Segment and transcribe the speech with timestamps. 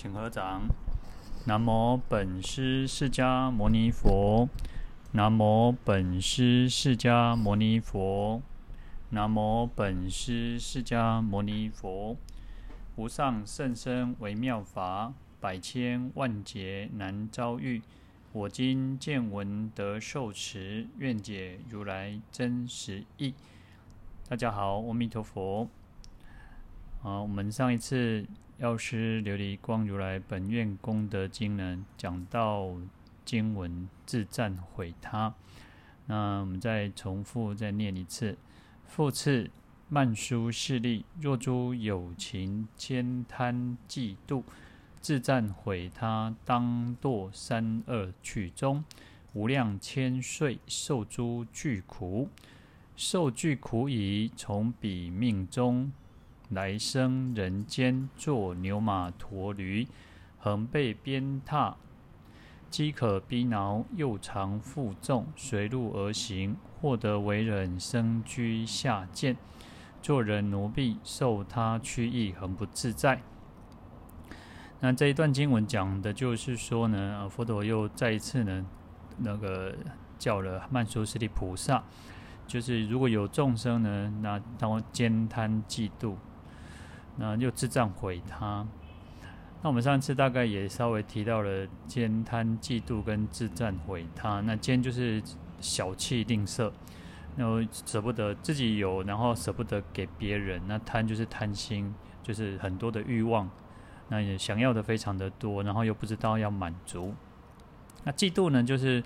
[0.00, 0.62] 请合掌。
[1.44, 4.48] 南无本师释迦牟尼佛。
[5.10, 8.40] 南无本师释迦牟尼佛。
[9.10, 12.16] 南无本师释迦牟尼佛。
[12.94, 17.82] 无上甚深微妙法，百千万劫难遭遇。
[18.30, 23.34] 我今见闻得受持，愿解如来真实义。
[24.28, 25.68] 大家好，阿弥陀佛。
[27.02, 28.24] 好，我们上一次。
[28.58, 32.74] 药师琉璃光如来本愿功德经呢，讲到
[33.24, 35.32] 经文自赞毁他，
[36.06, 38.36] 那我们再重复再念一次。
[38.84, 39.48] 复次，
[39.88, 44.42] 慢书势力，若诸有情慳贪嫉妒，
[45.00, 48.84] 自赞毁他，当堕三恶趣中，
[49.34, 52.28] 无量千岁受诸剧苦，
[52.96, 55.92] 受具苦已，从彼命终。
[56.50, 59.86] 来生人间做牛马驼驴，
[60.38, 61.74] 横被鞭挞，
[62.70, 69.36] 饥渴逼恼，又常负重，随路而行，获得为人，生居下贱，
[70.00, 73.20] 做人奴婢，受他驱役，很不自在。
[74.80, 78.64] 那这一段经文讲的就是说呢，佛陀又再一次呢，
[79.18, 79.74] 那个
[80.18, 81.84] 叫了曼殊室利菩萨，
[82.46, 86.14] 就是如果有众生呢，那当兼贪嫉妒。
[87.18, 88.66] 那又自赞毁他。
[89.60, 94.40] 那我们上次大概也稍微提到了慳贪嫉妒跟自赞毁他。
[94.42, 95.20] 那慳就是
[95.60, 96.70] 小气吝啬，
[97.36, 100.62] 然后舍不得自己有，然后舍不得给别人。
[100.68, 103.50] 那贪就是贪心，就是很多的欲望，
[104.08, 107.12] 那也想要的非常的多，然后又不知道要满足。
[108.04, 109.02] 那嫉妒呢，就是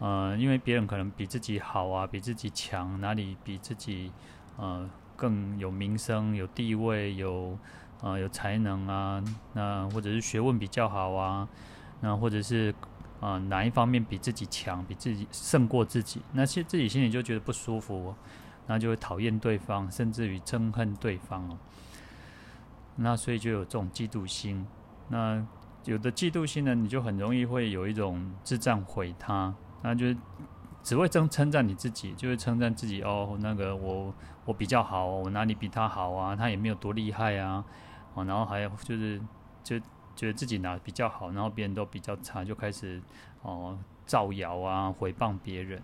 [0.00, 4.12] 呃，因为别人可能比自己好啊，比自己强，哪里比自己
[4.58, 4.86] 呃。
[5.16, 7.58] 更有名声、有地位、有
[8.02, 11.48] 呃有才能啊，那或者是学问比较好啊，
[12.00, 12.74] 那或者是
[13.20, 18.14] 啊、哪一方面比自己强，比自己胜过自己，那些自己心里就觉得不舒服，
[18.66, 21.58] 那就会讨厌对方，甚至于憎恨对方哦。
[22.96, 24.66] 那所以就有这种嫉妒心。
[25.08, 25.46] 那
[25.84, 30.14] 有的嫉妒心呢，你就很容易会有一种自赞毁他，那就。
[30.84, 33.38] 只会称称赞你自己，就会称赞自己哦。
[33.40, 34.14] 那个我
[34.44, 36.36] 我比较好，我哪里比他好啊？
[36.36, 37.64] 他也没有多厉害啊。
[38.12, 39.18] 哦，然后还有就是
[39.64, 39.80] 就
[40.14, 43.02] 觉得自己哪比较好，然后别人都比较差，就开始
[43.40, 45.82] 哦造谣啊，诽谤别人。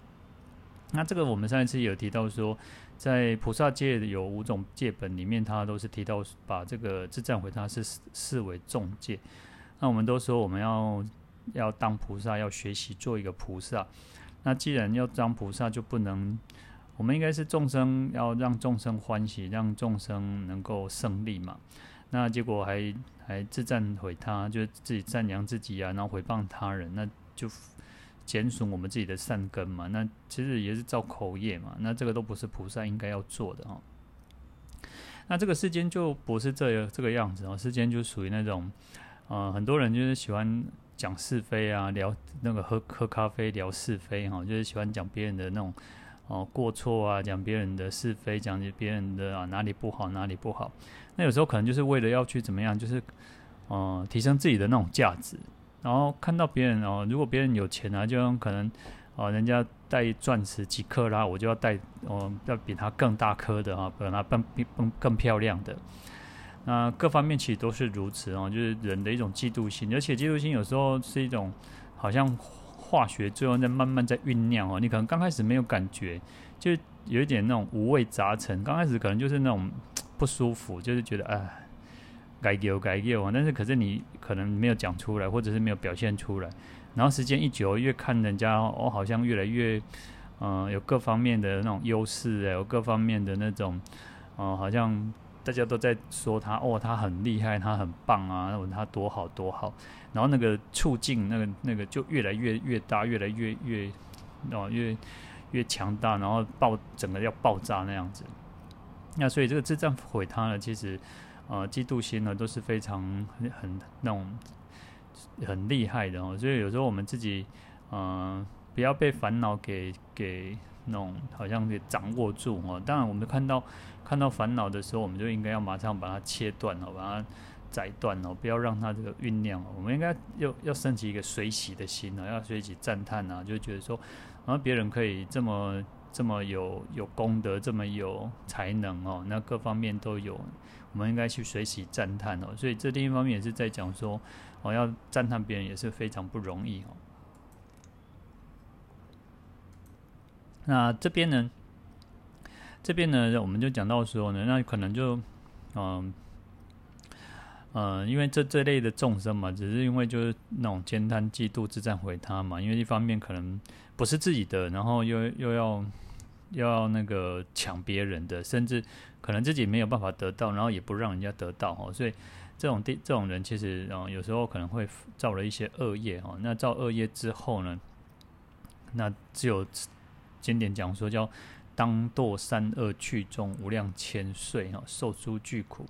[0.93, 2.59] 那这个我们上一次有提到说，
[2.99, 7.83] 在菩萨戒有五种戒本里面，他都是提到把这个自赞毁他是
[8.13, 9.19] 视为重戒。
[9.79, 11.03] 那我们都说我们要
[11.55, 13.87] 要当菩萨，要学习做一个菩萨。
[14.43, 16.39] 那既然要当菩萨，就不能，
[16.97, 21.59] 我们应该是众生，要让众生欢喜，让众生能够胜利嘛。
[22.11, 22.95] 那结果还
[23.27, 27.07] 还自赞毁他，就自己赞扬自己啊，然后诽谤他人，那
[27.37, 27.49] 就
[28.25, 29.87] 减损我们自己的善根嘛。
[29.89, 31.77] 那其实也是造口业嘛。
[31.79, 33.81] 那这个都不是菩萨应该要做的哈。
[35.29, 38.73] 那这个世间就不是这个这个样子哦，世间就属于那种，
[39.29, 40.65] 呃，很多人就是喜欢。
[41.01, 45.73] 讲是非啊，聊那个喝喝咖啡聊是非哈，就是喜欢讲别人的那种
[46.27, 50.71] 哦过错啊，讲别人的是非，讲别人的啊哪里不好哪里不好。
[51.17, 52.99] 那有时候可能就是为了要去怎么样，就是
[53.69, 55.39] 哦、呃、提升自己的那种价值。
[55.81, 58.71] 然后看到别人哦，如果别人有钱啊，就可能
[59.17, 64.45] 哦人家戴钻石几克拉，我就要戴哦要比他更大颗的哈，比他更
[64.77, 65.75] 更更漂亮的。
[66.67, 71.51] 那各方面其实都是如此哦，就是人的一种嫉妒心，而且嫉妒心有时候是一种
[71.97, 72.29] 好像
[72.77, 74.79] 化学作用在慢慢在酝酿哦。
[74.79, 76.21] 你可能刚开始没有感觉，
[76.59, 76.71] 就
[77.07, 78.63] 有一点那种五味杂陈。
[78.63, 79.71] 刚开始可能就是那种
[80.19, 81.67] 不舒服，就是觉得哎，
[82.43, 83.31] 该丢该丢啊。
[83.33, 86.51] 但是可是你可能没有讲出来，或者是没有表现出来。
[86.95, 89.81] 然后时间一久，越看人家哦，好像越来越
[90.41, 93.81] 嗯、有各方面的那种优势哎，有各方面的那种
[94.37, 95.11] 嗯、好像。
[95.43, 99.73] 大家都在说他哦，他很厉害，他很棒啊，他多好多好。
[100.13, 103.91] 然后那个促进，那个那个就越来越越大，越来越越
[104.53, 104.97] 哦越
[105.53, 108.25] 越强大，然后爆整个要爆炸那样子。
[109.17, 110.99] 那所以这个自赞毁他呢，其实
[111.49, 113.03] 呃嫉妒心呢都是非常
[113.39, 114.27] 很很那种
[115.47, 116.37] 很厉害的哦。
[116.39, 117.47] 所以有时候我们自己
[117.93, 120.57] 嗯、不要被烦恼给给。
[120.87, 123.63] 那种好像给掌握住哦，当然我们看到
[124.11, 127.27] 看到烦恼的时候，我们就应该要马上把它切断哦，把它
[127.71, 129.65] 斩断哦，不要让它这个酝酿。
[129.77, 133.97] 我们应该要要升起一个随喜的心呢，要随喜赞叹啊，就觉得说，
[134.45, 135.81] 然后别人可以这么
[136.11, 140.35] 这么有有功德，这么有才能哦，那各方面都有，
[140.93, 142.49] 我们应该去随喜赞叹哦。
[142.57, 144.21] 所以这另一方面也是在讲说，
[144.63, 146.97] 哦，要赞叹别人也是非常不容易哦。
[150.65, 151.49] 那这边呢，
[152.83, 155.19] 这边呢，我们就讲到说呢，那可能就，
[155.75, 156.13] 嗯。
[157.73, 162.61] 呃，因为这这类的众生嘛，只是因为就是那种慳贪嫉妒自赞毁他嘛。
[162.61, 163.61] 因为一方面可能
[163.95, 165.85] 不是自己的，然后又又要
[166.51, 168.83] 又要那个抢别人的，甚至
[169.21, 171.93] 可能自己没有办法得到，然后也不让人家得到哦。
[171.93, 172.13] 所以
[172.59, 176.37] 这种地这种人其实，呃，有时候可能会造了一些恶业哦。
[176.41, 177.79] 那造恶业之后呢，
[178.95, 179.65] 那只有
[180.41, 181.31] 经典讲说叫
[181.81, 185.87] 当堕三恶趣中无量千岁哦，受诸巨苦。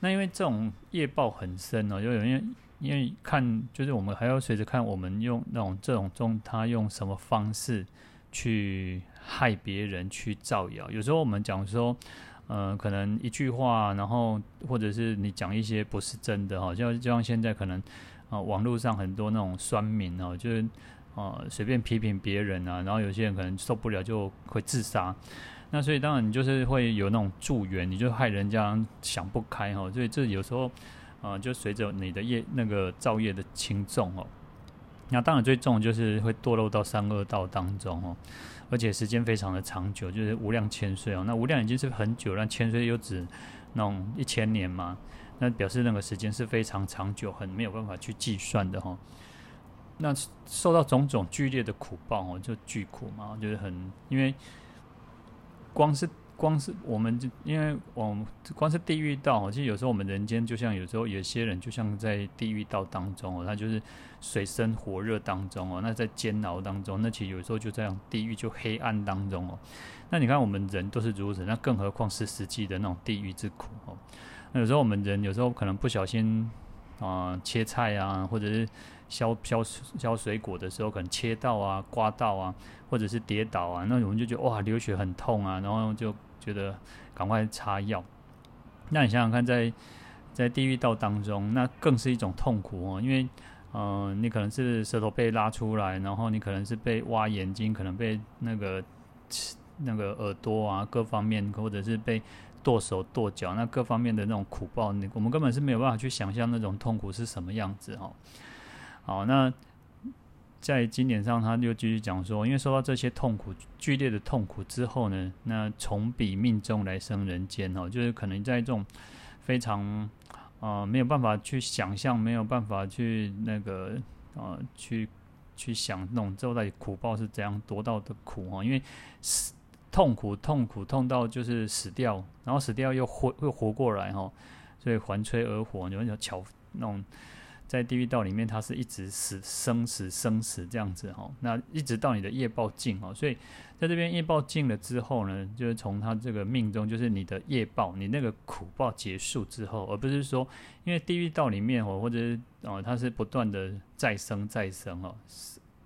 [0.00, 2.44] 那因为这种业报很深哦，就因为
[2.78, 7.86] 因为看，就是我们还要随着看我们用那种这种中，他用什么方式
[8.30, 10.90] 去害别人去造谣。
[10.90, 11.96] 有时候我们讲说，
[12.48, 14.38] 呃，可能一句话，然后
[14.68, 17.78] 或者是你讲一些不是真的哈，就就像现在可能
[18.28, 20.62] 啊、呃，网络上很多那种酸民哦，就是、
[21.14, 25.14] 呃、随便批评别人啊，然后有些人可能受不了就会自杀。
[25.70, 30.70] 那所以当然你就是会有那种助缘，你就害人家想不开哈，所以这有时候，
[31.22, 34.26] 呃，就随着你的业那个造业的轻重哦。
[35.08, 38.16] 那当然最重就是会堕落到三恶道当中哦，
[38.70, 41.24] 而且时间非常的长久，就是无量千岁哦。
[41.26, 43.26] 那无量已经是很久，那千岁又指
[43.74, 44.96] 那种一千年嘛，
[45.38, 48.96] 那表示那个时间是非常长久，很没有办法去计算的哈。
[50.02, 50.14] 那
[50.44, 54.34] 受到种种剧烈的苦报哦，就巨苦嘛，就是很因为。
[55.74, 56.06] 光是
[56.36, 63.80] 光是我们就因为我们光是地狱道，其实有时候我们人间就像有时候有些人就像在地狱道当中哦，他就是
[64.20, 69.58] 水深火热当中哦，那在煎熬当中，那其实有时候就这样地狱就黑暗当中哦。
[70.10, 73.96] 那你看我们人都是如此，那更何况是实际的那种地狱之苦哦。
[74.52, 76.50] 那有时候我们人有时候可能不小心
[77.00, 78.68] 啊、切菜啊，或者是
[79.12, 79.62] 削削
[79.98, 82.54] 削水果的时候，可能切到啊、刮到啊。
[82.92, 86.78] 或者是跌倒啊，那我们就觉得哇，流血很痛啊，然后就觉得
[87.14, 88.04] 赶快擦药。
[88.90, 89.72] 那你想想看在，
[90.34, 93.26] 在地狱道当中，那更是一种痛苦哦，因为
[93.72, 98.84] 嗯、你可能是舌头被拉出来，然后你可能是被挖眼睛，可能被那个
[99.78, 102.20] 那个耳朵啊各方面，或者是被
[102.62, 108.12] 剁手剁脚，那各方面的那种苦报，你我们根本是没有办法去想象那种痛苦是什么样子哈。
[109.02, 109.52] 好，那。
[110.60, 118.86] 在经典上，他就继续讲说，因为受到这些痛苦、剧烈的痛苦之后呢，那从彼命中来生人间哦，就是可能在这种
[119.40, 119.84] 非常
[120.60, 123.96] 啊、呃、没有办法去想象、没有办法去那个
[124.36, 125.08] 啊、呃、去
[125.56, 128.80] 去想那种之后的苦报是怎样夺到的苦哦，因为
[129.20, 129.54] 死
[129.90, 134.30] 痛苦、痛苦痛到就是死掉，然后死掉又活又活过来哈，
[134.78, 137.04] 所以环吹而活，有点巧那种。
[137.72, 143.34] 在地狱道里面，它是一直死生死生死这样子哈，那一直到你的业报尽哦，所以
[143.78, 150.46] 在这边业报尽了之后呢，就是从他这个命中，就是你的业报，你那个苦报结束之后，而不是说，
[150.84, 155.16] 因为地狱道里面哦，或者是哦，它是不断的再生再生哦，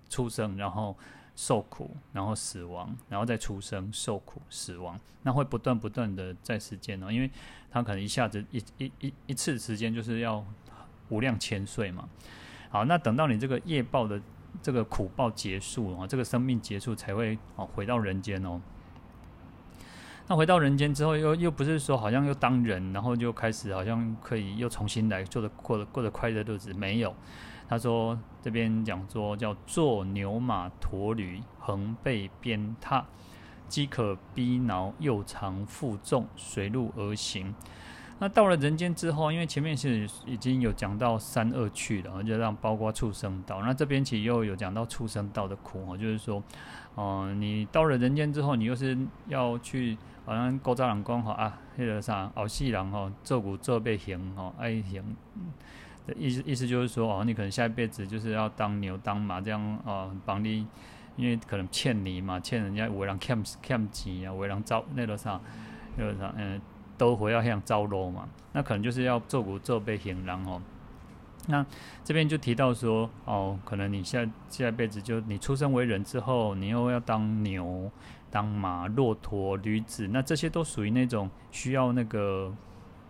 [0.09, 0.93] 出生然后
[1.37, 7.31] 受苦，然后死亡，然后再出生受苦死亡，那会不断不断的在时间哦，因为
[7.71, 10.45] 它可能一下子一一一一次时间就是要。
[11.09, 12.07] 无量千岁嘛，
[12.69, 14.21] 好，那等到你这个业报的
[14.61, 18.61] 这个苦报结束啊，这个生命结束才会哦回到人间哦。
[20.29, 27.15] 那回到人间之后，又又不是说好像又当人，然后就开始好像可以又重新来做的过得过的快乐日子，没有。
[27.69, 33.03] 他说这边讲说叫做牛马驼驴横背鞭挞，
[33.69, 37.55] 饥渴逼恼又常负重随路而行。
[38.19, 43.61] 那到了人间之后，因为前面是已经有讲到三恶趣了，就让包括畜生道。
[43.61, 46.41] 那这边其实又有讲到畜生道的苦哦，就是说，
[46.95, 48.97] 哦、你到了人间之后，你又是
[49.27, 49.95] 要去，
[50.25, 55.03] 好像古早人讲吼啊，那个啥，后世人吼做牛做马行哈爱行
[56.07, 60.65] 的意思，意思就是说哦，你可能下一辈子就是要当牛当马这样哦，帮你，
[61.17, 65.39] 因为可能欠你嘛，欠人家有的人欠欠钱啊，有的人遭那个啥，
[65.97, 66.59] 那个啥，嗯。
[66.97, 70.61] 都回要像招罗嘛，那可能就是要做古做被行囊哦。
[71.49, 71.65] 那
[72.03, 77.89] 这边就提到说哦，可能你下下一辈子就你出生为人之后，你又要当牛、
[78.29, 82.53] 当马、骆驼、驴子，那这些都属于那种需要那个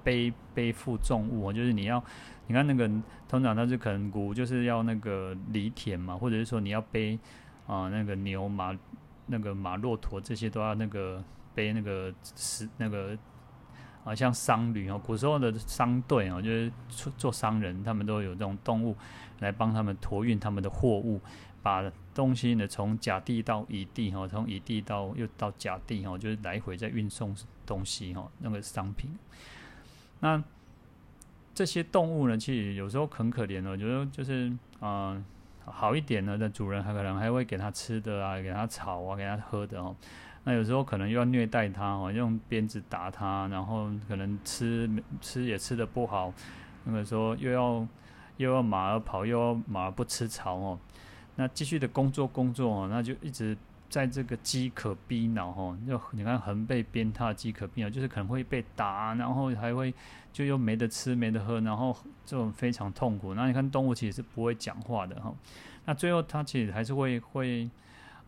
[0.04, 2.04] 背背负重物哦，就是你要
[2.46, 2.88] 你看那个
[3.28, 7.18] 通常他是可能古就是要那个犁田嘛，或者是说你要背
[7.66, 8.78] 啊、那个牛马
[9.26, 11.24] 那个马骆驼这些都要那个
[11.56, 13.18] 背那个石那个。
[14.08, 18.96] 啊，像商旅哦，古时候的商队哦，就是做做商人，他们都有这种动物
[19.40, 21.20] 来帮他们托运他们的货物，
[21.62, 21.84] 把
[22.16, 27.36] 东西呢从甲地到乙地哈，从乙地到又到甲地哈，就是来回在运送
[27.66, 29.12] 东西哈，那个商品。
[30.22, 30.42] 那
[31.54, 35.22] 这些动物呢，其实有时候很可怜哦，我觉得就是啊。
[35.70, 39.94] 好一点呢，的主人还可能还会给它吃的啊，给它草啊，给它喝的哦。
[40.48, 44.90] 那有时候可能又要虐待它哦，用鞭子打它，然后可能吃
[45.20, 46.34] 吃也吃得不好。
[46.86, 47.86] 那个时候又要
[48.38, 50.80] 又要马儿跑，又要马儿不吃草哦。
[51.36, 53.58] 那继续的工作工作哦，那就一直
[53.90, 55.78] 在这个饥渴逼恼哦。
[55.86, 59.94] 就你看横被鞭挞，饥渴逼恼，就是可能会被打，然后还会
[60.32, 61.94] 就又没得吃没得喝，然后
[62.26, 63.34] 这种非常痛苦。
[63.34, 65.34] 那你看动物其实是不会讲话的哈。
[65.84, 67.70] 那最后，它其实还是会会，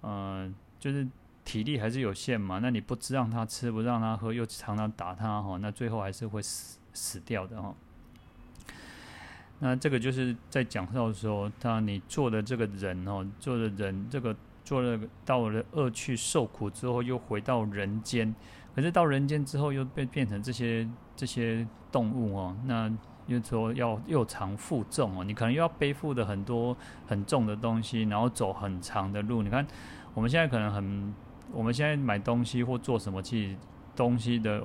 [0.01, 1.07] 呃，就是
[1.49, 2.59] 体力还是有限嘛。
[2.61, 7.73] 那你不知让他吃，不让他喝，又常常打他哈，那最后还是会死死掉的哈。
[9.57, 18.35] 那这个就是在讲到说，当你做的这个人哦，做的人这个做了到了恶趣受苦之后，又回到人间，
[18.75, 22.95] 可是到人间之后又被变成这些这些动物哦，那。
[23.29, 26.75] 又说要又长负重哦，你可能又要背负的很多
[27.05, 29.43] 很重的东西，然后走很长的路。
[29.43, 29.63] 你看
[30.15, 31.13] 我们现在可能很，
[31.53, 33.55] 我们现在买东西或做什么，其实
[33.95, 34.63] 东西的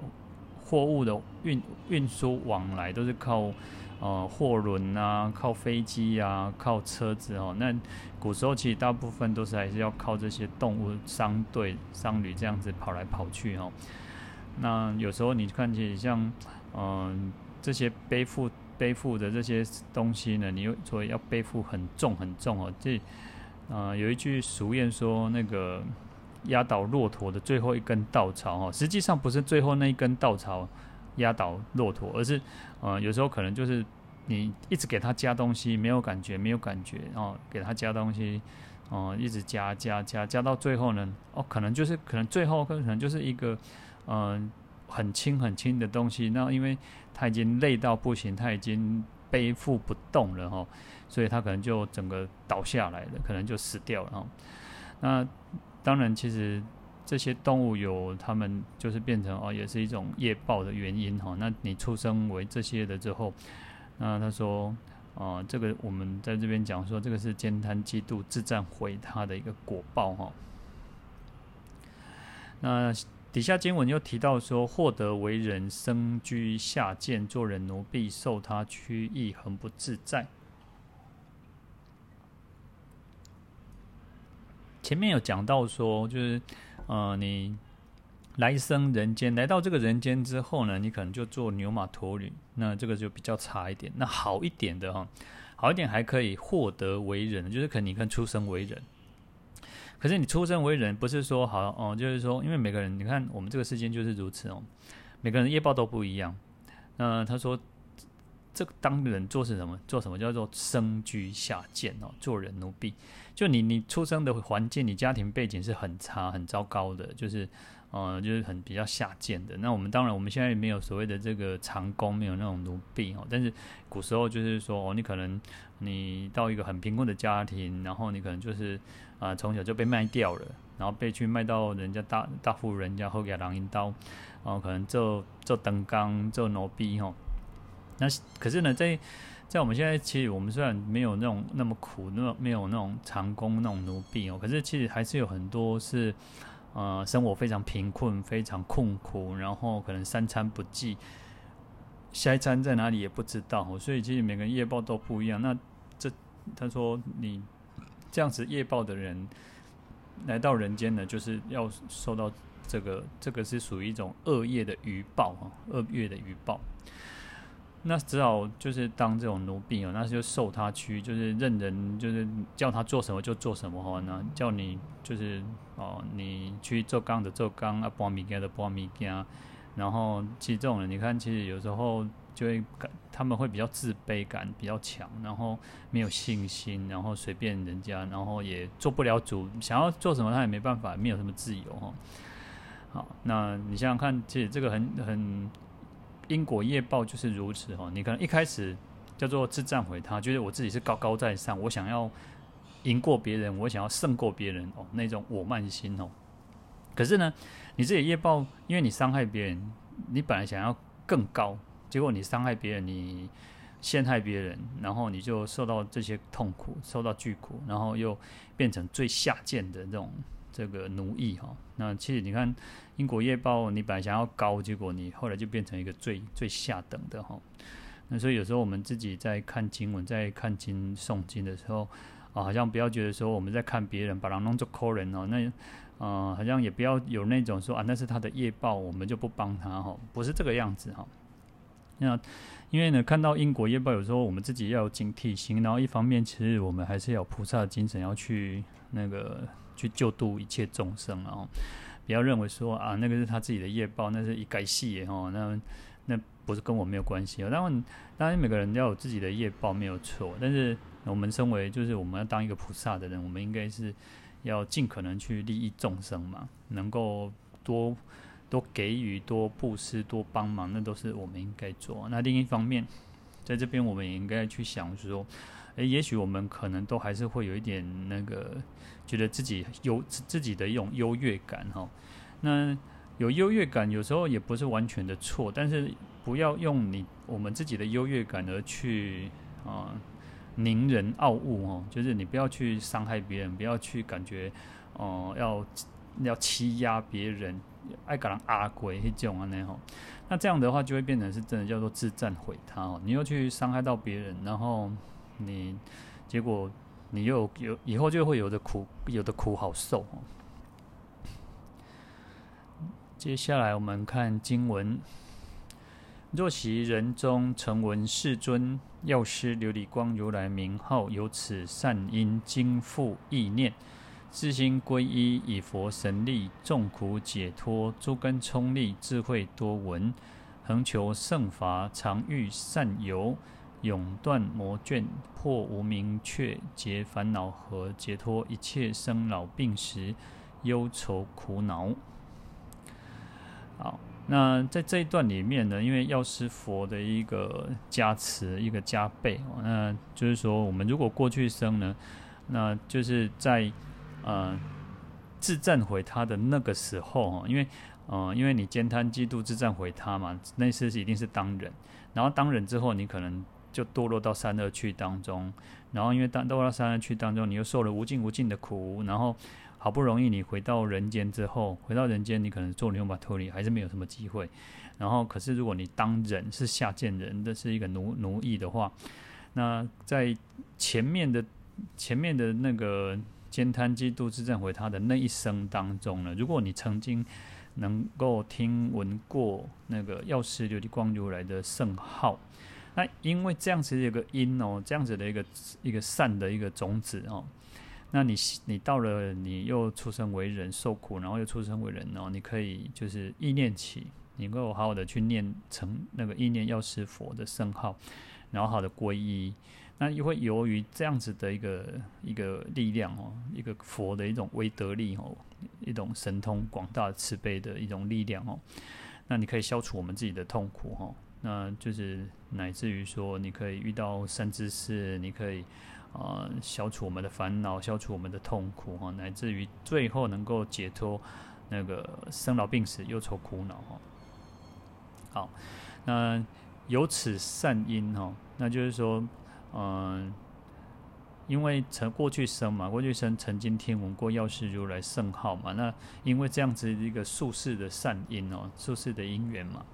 [0.64, 3.50] 货物的运运输往来都是靠
[4.00, 7.54] 呃货轮啊，靠飞机啊，靠车子哦。
[7.58, 7.74] 那
[8.18, 13.72] 古时候其实大部分都是还是要靠这些动物商队、商旅这样子跑来跑去哦。
[14.60, 16.32] 那有时候你看起像
[16.76, 17.32] 嗯。
[17.64, 22.70] 这些背负背负的这些东西呢，你又所以要背负很重很重哦。
[22.78, 23.00] 这
[23.70, 25.82] 啊、有一句俗谚说，那个
[26.44, 30.68] 压倒骆驼的最后一根稻草哈，实际上不是最后那一根稻草
[31.16, 32.40] 压倒骆驼，而是
[32.80, 33.84] 呃有时候可能就是
[34.26, 38.40] 你一直给他加东西，没有感觉，没有感觉哦，给他加东西
[38.90, 43.58] 哦、一直加加加加到最后呢，哦可能就是可能最后可能就是一个
[44.06, 44.50] 嗯。
[44.86, 46.76] 很轻很轻的东西，那因为
[47.12, 50.64] 他已经累到不行，他已经背负不动了哈，
[51.08, 54.26] 所以他可能就整个倒下来了，可能就死掉了哈。
[55.00, 55.26] 那
[55.84, 56.60] 当然，其实
[57.06, 61.36] 这些动物有他们就是变成哦，也是一种业报的原因哈。
[61.38, 63.32] 那你出生为这些的之后，
[63.98, 64.74] 那他说
[65.14, 70.32] 啊，这个我们在这边讲说，这个是慳贪嫉妒自赞毁他的一个果报哈。
[72.60, 72.92] 那。
[73.34, 80.28] 底下经文又提到说，获得为人，生居下贱，做人奴婢，受他驱役，恒不自在。
[84.84, 86.38] 前面有讲到说，就是
[86.86, 87.56] 呃，你
[88.36, 93.90] 来生人间，来到这个人间之后呢，你可能就做牛马驼驴，那这个就比较差一点。
[93.96, 95.08] 那好一点的哈，
[95.56, 98.82] 好一点还可以获得为人，就是可能你看出生为人。
[99.98, 104.62] 可是你出生为人，不是说好哦，就是说，因为每个人，你看我们这个世间就是如此哦，
[105.22, 106.36] 每个人业报都不一样。
[106.98, 107.58] 那他说，
[108.54, 109.78] 这个当人做是什么？
[109.86, 112.94] 做什么叫做生居下贱哦，做人奴婢。
[113.34, 117.48] 就你你出生的环境，你家庭背景是很差、很糟糕的，就是。
[117.90, 119.56] 呃，就是很比较下贱的。
[119.58, 123.24] 那我们当然，我们现在没有所谓的这个长工，没有那种奴婢哦。
[123.30, 123.52] 但是
[123.88, 125.40] 古时候就是说，哦，你可能
[125.78, 128.74] 你到一个很贫困的家庭，然后你可能就是
[129.20, 130.44] 啊，呃，从小就被卖掉了，
[130.76, 133.94] 然后被去卖到人家大大户人家后给狼引刀，
[134.44, 137.14] 然后可能做做灯缸做奴婢哦。
[137.98, 138.06] 那
[138.38, 138.98] 可是呢，在
[139.48, 146.14] 在我们现在，其实我们虽然没有那种那么苦，那没有那种长工那种奴婢哦，可是其实还是有很多是。
[146.76, 150.98] 呃，生活非常贫困，非常困苦，然后可能三餐不继，
[152.12, 155.40] 下一餐在哪里也不知道，所以其实每个人业报都不一样。
[155.40, 155.56] 那
[156.00, 156.10] 这
[156.56, 157.40] 他说你
[158.10, 159.28] 这样子业报的人
[160.26, 162.28] 来到人间呢，就是要受到
[162.66, 166.58] 这个，这个是属于一种恶业的余报啊，恶业的余报。
[167.86, 172.26] 那只好就是当这种奴婢哦，那就受他驱，就是任人就是
[172.56, 174.00] 叫他做什么就做什么哈。
[174.00, 175.42] 那叫你就是
[175.76, 179.24] 哦，你去做钢的做钢，啊搬物件的搬物件。
[179.76, 185.58] 然后其实这种人，你看，其实有时候就会感他们会比较自卑感比较强，然后
[185.90, 191.92] 没有信心，然后随便人家，然后也做不了主，想要做什么他也没办法，没有什么自由哈。
[192.92, 195.50] 好，那你想想看，其实这个很很。
[196.28, 198.76] 因果业报就是如此哦，你可能一开始
[199.16, 202.10] 叫做自赞毁他，觉得我自己是高高在上，我想要
[202.84, 206.10] 赢过别人，我想要胜过别人哦，那种我慢心哦。
[206.94, 207.32] 可是呢，
[207.76, 209.72] 你自己业报，因为你伤害别人，
[210.10, 210.76] 你本来想要
[211.06, 213.28] 更高，结果你伤害别人，你
[213.80, 218.16] 陷害别人，然后你就受到这些痛苦，受到巨苦，然后又
[218.56, 220.12] 变成最下贱的这种
[220.52, 221.54] 这个奴役哈。
[221.76, 222.54] 那其实你看
[222.96, 227.38] 英国业报，你本来想要高，结果你后来就变成一个最最下等的哈。
[228.08, 231.88] 那所以有时候我们自己在看经文，在看经诵经的时候
[232.32, 235.52] 啊，好像不要觉得说我们在看别人把人弄做抠人哦，那。
[235.98, 241.06] 呃，好像也不要有那种说啊，那是他的业报，我们就不帮他哈，不是这个样子哈。
[241.98, 242.18] 那
[242.70, 251.48] 因为呢，看到英国业报，有时候我们自己要有警惕心，然后一方面，其实我们还是要有菩萨的精神，要去那个去救度一切众生啊。
[252.06, 255.60] 不要认为说啊，那个是他自己的业报，那是一该戏哦，那
[256.06, 257.50] 那不是跟我没有关系哦。
[257.50, 257.84] 当然，
[258.16, 263.94] 当然每个人要有自己的业报没有错，但是我们身为就是我们要当一个菩萨的人，我们应该是。
[264.44, 267.96] 要尽可能去利益众生嘛，能够多
[268.50, 272.06] 多给予、多布施、多帮忙，那都是我们应该做。
[272.10, 272.86] 那另一方面，
[273.42, 275.24] 在这边我们也应该去想说，
[275.76, 278.56] 诶，也许我们可能都还是会有一点那个，
[279.06, 281.88] 觉得自己有自己的一种优越感哈。
[282.40, 282.76] 那
[283.18, 285.90] 有优越感，有时候也不是完全的错，但是
[286.24, 289.30] 不要用你我们自己的优越感而去
[289.64, 289.92] 啊。
[289.92, 290.00] 呃
[290.56, 294.52] 宁人傲物哦，就是你不要去伤害别人，不要去感觉
[294.92, 295.66] 哦、要
[296.22, 297.60] 要欺压别人，
[298.06, 299.80] 爱搞人阿鬼这种啊那吼，
[300.28, 303.00] 那这样的话就会变成是真的叫做自赞毁他哦。
[303.04, 304.88] 你又去伤害到别人，然后
[305.38, 305.76] 你
[306.26, 306.70] 结果
[307.10, 310.04] 你又有以后就会有的苦，有的苦好受。
[313.16, 315.00] 接下来我们看经文。
[316.30, 323.72] 若昔人中成闻世尊药师琉璃光如来名号，有此善因，经复忆念，
[324.32, 330.12] 自心皈依，以佛神力，众苦解脱，诸根聪利，智慧多闻，
[330.64, 333.38] 恒求圣法，常遇善游，
[333.84, 340.14] 永断魔眷，破无明却，解烦恼和，解脱一切生老病死，
[340.64, 341.90] 忧愁苦恼。
[343.78, 344.00] 好。
[344.26, 351.94] 那在这一段里面呢，因为药师佛的一个加持，一个加倍，那就是说，我们如果过去生呢，
[352.46, 353.70] 那就是在
[354.24, 354.58] 呃
[355.38, 357.68] 自赞毁他的那个时候哈，因为
[358.06, 361.70] 呃因为你慳贪嫉妒自赞毁他嘛，那次是一定是当人，
[362.14, 365.52] 然后当人之后，你可能就堕落到三恶趣当中，
[365.92, 369.36] 然后因为当堕落到三恶趣当中，你又受了无尽无尽的苦，然后。
[369.76, 374.48] 好不容易你回到人间之后，回到人间，你可能做牛马脱离还是没有什么机会。
[374.96, 378.90] 然后，可是如果你当人是下贱人，这是一个奴奴役的话，
[379.52, 380.34] 那在
[380.78, 381.44] 前面的
[381.98, 383.14] 前面的那个
[383.50, 387.22] 慳贪嫉妒自赞毁他的那一生当中呢，如果你曾经
[387.74, 392.40] 能够听闻过那个药师琉璃光如来的圣号，
[392.94, 395.44] 那因为这样子的一个因哦，这样子的一个
[395.82, 397.44] 一个善的一个种子哦。
[398.12, 398.34] 那你
[398.66, 407.96] 你到了，你又出生为人受苦，然后又出生为人哦，你可以就是意念起，你能够好好的去念成那个意念药师佛的圣号，
[408.52, 409.52] 然后好的皈依，
[409.98, 415.36] 那又会由于这样子的一个一个力量哦，一个佛的一种威德力哦，
[415.80, 418.56] 一种神通广大慈悲的一种力量哦，
[419.26, 421.12] 那你可以消除我们自己的痛苦哈，
[421.44, 425.64] 那就是乃至于说你可以遇到善知识，你可以。
[426.14, 431.20] 啊，消除我们的烦恼，消除我们的痛苦哈，乃至于最后能够解脱
[431.68, 433.98] 那个生老病死、忧愁苦恼哈。
[435.32, 435.50] 好，
[436.04, 436.40] 那
[436.86, 439.26] 由此善因哈，那就是说，
[439.72, 440.32] 嗯，
[441.48, 449.84] 因为曾过去生嘛，过去生曾经听闻过药师如来圣号嘛，那因为这样子一个宿世的善因哦，宿世的因缘嘛，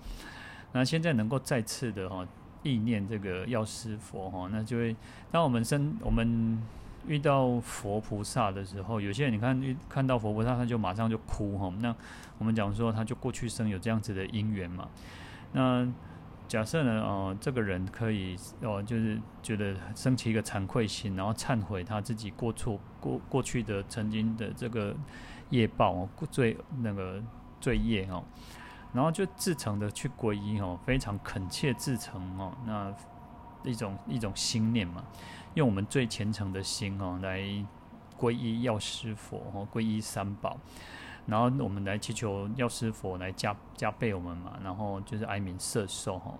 [0.73, 2.27] 那现在能够再次的哈。
[2.63, 4.95] 意念这个药师佛哈，那就会
[5.31, 6.63] 当我们生我们
[7.07, 11.73] 遇到佛菩萨的时候，有些人你看遇看到佛菩萨，他就马上就哭哈。
[11.81, 11.97] 那
[12.37, 14.87] 我们讲说，他就过去生有这样子的因缘嘛。
[15.53, 15.91] 那
[16.49, 24.95] 假设呢，哦，这个人可以哦，就是觉得升起一个惭愧心，然后忏悔他自己过错过过去的曾经的这个
[25.49, 27.23] 业报哦，罪那个
[27.59, 28.23] 罪业哦。
[28.92, 32.92] 然后就至诚的去皈依哦，非常恳切至诚哦，那
[33.62, 35.05] 一种一种心念嘛，
[35.55, 37.40] 用我们最虔诚的心哦来
[38.18, 40.59] 皈依药师佛哦，皈依三宝，
[41.26, 46.35] 然后我们来祈求药师佛来加加倍我们嘛，然后就是哀悯色受哈，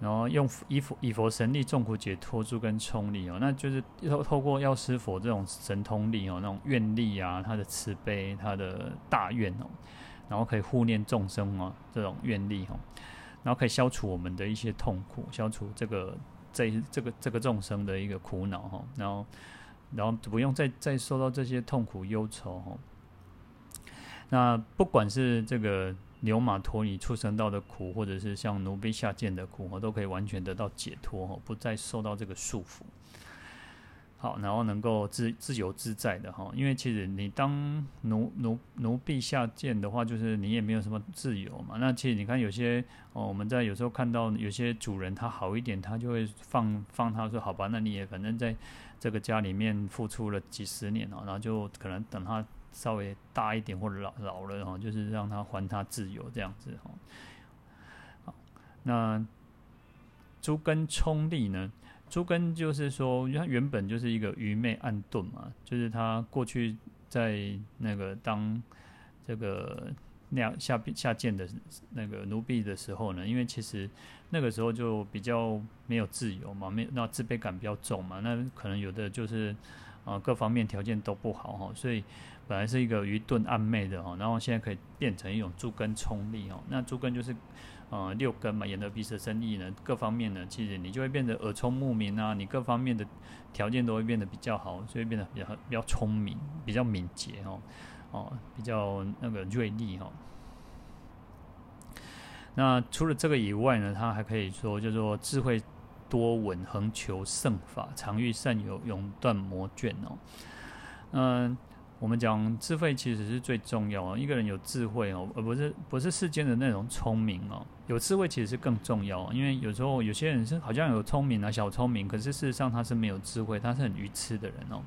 [0.00, 9.66] 然后用以佛以佛神力众苦解脱诸根聪利哦，那就是透透过药师佛这种神通力哦，那种愿力啊，他的慈悲，他的大愿哦。
[10.28, 12.78] 然后可以护念众生哦，这种愿力哦，
[13.42, 16.16] 然后可以消除我们的一些痛苦，消除这个
[16.52, 19.26] 这这个这个众生的一个苦恼哈，然后
[19.94, 22.76] 然后不用再再受到这些痛苦忧愁哈。
[24.28, 32.82] 那不管是这个牛马驮鲤畜生道的苦，或者是像奴婢下贱的苦，我都可以完全得到解脱哈，不再受到这个束缚。
[34.20, 41.76] 好，然后能够自自由自在的哈，因为其实你当奴奴奴婢下贱的话，就是你也没有什么自由嘛。
[41.78, 48.56] 那其实你看有些哦，我们在有时候看到有些主人他好一点，他就会放放他说好吧，那你也反正在
[48.98, 56.90] 这个家里面付出了几十年了，然后就可能等他稍微大一点或者老老了哈，就是让他还他自由这样子哈。
[58.24, 58.34] 好，
[58.82, 59.24] 那
[60.42, 61.70] 诸根冲力呢？
[62.10, 66.76] 诸根就是说，他原本就是一个愚昧暗钝嘛，就是他过去
[67.08, 68.62] 在那个当
[69.26, 69.88] 这个
[70.30, 71.46] 那样下下贱的
[71.90, 73.88] 那个奴婢的时候呢，因为其实
[74.30, 79.54] 那个时候就比较没有自由嘛，没有那自卑感比较重嘛，那可能有的就是
[80.04, 82.02] 啊、各方面条件都不好哈，所以
[82.46, 87.36] 本来是一个愚钝暗昧的哈，然后现在可以变成一种诸根冲利哦，那诸根就是。
[87.90, 93.06] 呃，六根嘛，眼、耳、鼻、舌、身、意呢，各方面呢，其实你就会变得耳聪目明啊，你各方面的
[93.52, 97.60] 条件都会变得比较好，所以变得比较比较聪明，比较敏捷哦，
[98.10, 100.12] 哦，比较那个锐利、哦。
[102.54, 105.62] 那除了这个以外呢，他还可以说叫做智慧
[106.10, 110.18] 多闻，恒求圣法，常遇善友，永断魔眷哦。
[111.12, 111.56] 嗯。
[112.00, 114.16] 我们讲智慧其实是最重要啊！
[114.16, 117.66] 一个人有智慧哦，而不是不是世间的那种聪明哦。
[117.88, 124.80] 有智慧其实是更重要，因为有时候有些人是好像有聪明啊，小聪明，可是事实上他是没有智慧，他是很愚痴的人哦。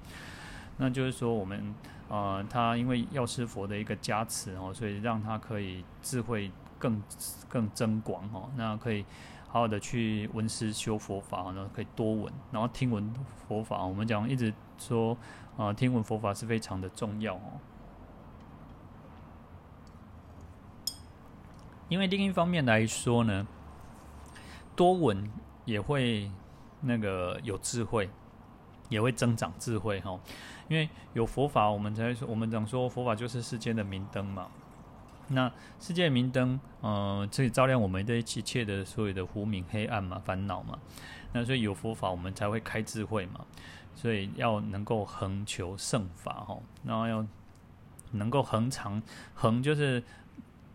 [0.78, 1.76] 那就是说，我们
[2.08, 7.04] 呃，他因为药师佛的一个加持哦，所以让他可以智慧更
[7.50, 9.04] 更增广哦，那可以
[9.50, 13.14] 好好的去闻思修佛法，然后可以多闻，然后听闻
[13.50, 13.84] 佛法。
[13.84, 15.18] 我们讲一直说。
[15.58, 17.60] 啊，听闻佛法是非常的重要哦。
[21.90, 23.46] 因为另一方面来说呢，
[24.76, 25.30] 多闻
[25.66, 26.32] 也会
[26.80, 28.10] 那个有智慧，
[28.88, 30.18] 也会增长智慧哈。
[30.70, 34.48] 因为有佛法，我们才说，我们讲说佛法就是世间的明灯嘛。
[35.28, 40.80] 那世界明灯，呃，可以照亮我们的一切的所有的无明黑暗嘛，烦恼嘛。
[41.34, 43.46] 那所以有佛法，我们才会开智慧嘛。
[44.02, 47.24] 所以要能够恒求圣法哈，然后要
[48.14, 49.00] 能够恒常，
[49.36, 50.04] 恒就是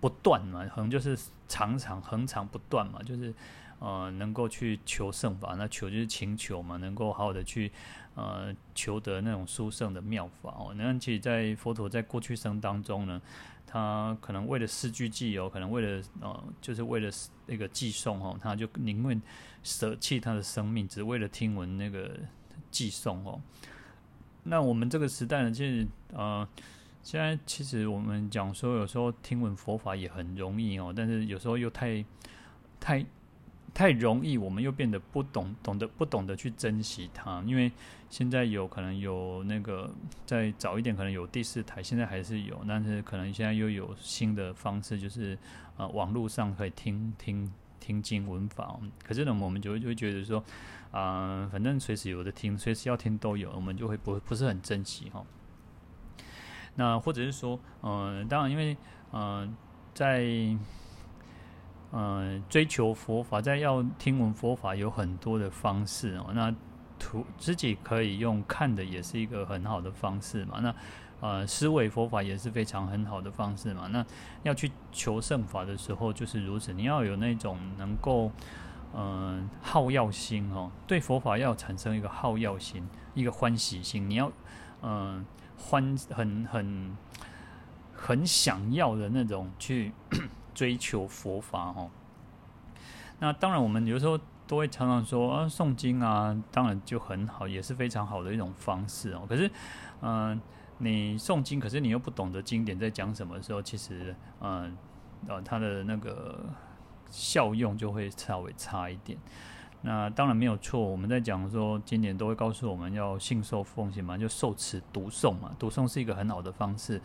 [0.00, 3.34] 不断嘛，恒就是常常恒常不断嘛，就是
[3.80, 7.72] 呃能够去求圣法，那求就是请求嘛，能够好好的去
[8.14, 10.72] 呃求得那种殊胜的妙法哦。
[10.76, 13.20] 那其实，在佛陀在过去生当中呢，
[13.66, 17.10] 他可能为了四句偈哦，可能为了呃就是为了
[17.46, 19.20] 那个寄送哦，他就宁愿
[19.64, 22.16] 舍弃他的生命，只为了听闻那个。
[22.76, 23.40] 寄送哦，
[24.42, 26.46] 那我们这个时代呢，其实呃，
[27.02, 32.04] 现在其实我们讲说，有时候听闻佛法也很容易哦，但是有时候又太
[32.78, 33.02] 太
[33.72, 37.72] 太容易，我们又变得不懂懂得不懂得去珍惜它，因为
[38.10, 39.90] 现在有可能有那个
[40.26, 45.38] 再早一点，可能有第四台，现在还是有，但是可能现在又有新的方式，就是
[45.78, 50.44] 呃，网络上可以听听听经闻法，可是呢，我们就会就会觉得说。
[50.92, 55.22] 啊、反正随时有的听，随时要听都有，我们就会不不是很珍惜哈。
[56.76, 58.74] 那或者是说，嗯、当然因为
[59.12, 59.54] 嗯、
[59.92, 60.58] 在嗯、
[61.92, 66.30] 呃、追求佛法，在要听闻佛法有很多的方式哦。
[66.32, 66.54] 那
[66.98, 70.60] 图自己可以用看的，也是一个很好的方式嘛。
[70.60, 70.74] 那
[71.20, 73.86] 呃，思维佛法也是非常很好的方式嘛。
[73.88, 74.04] 那
[74.44, 78.32] 要去求圣法的时候，就是如此，你要有那种能够。
[78.94, 84.08] 嗯，好药心哦，对佛法要产生一个好药心，一个欢喜心。
[84.08, 84.32] 你要
[84.80, 85.26] 嗯
[85.58, 86.96] 欢很很
[87.92, 89.92] 很想要的那种去
[90.54, 91.90] 追求佛法哦。
[93.18, 99.22] 那当然，我们有时候都会常常说啊，诵经啊，当然就很好，也是非常好的一种方式哦。
[99.28, 99.50] 可是，
[100.00, 100.40] 嗯，
[100.78, 104.74] 你诵经，可是你又不懂得经典在讲什么时候，其实嗯
[105.26, 106.46] 呃，他的那个。
[107.10, 109.18] 效用就会稍微差一点，
[109.82, 110.80] 那当然没有错。
[110.80, 117.00] 我们在讲说，经典都会告诉我们要信受奉行嘛，就受持读诵嘛，读诵是一个很好的方式。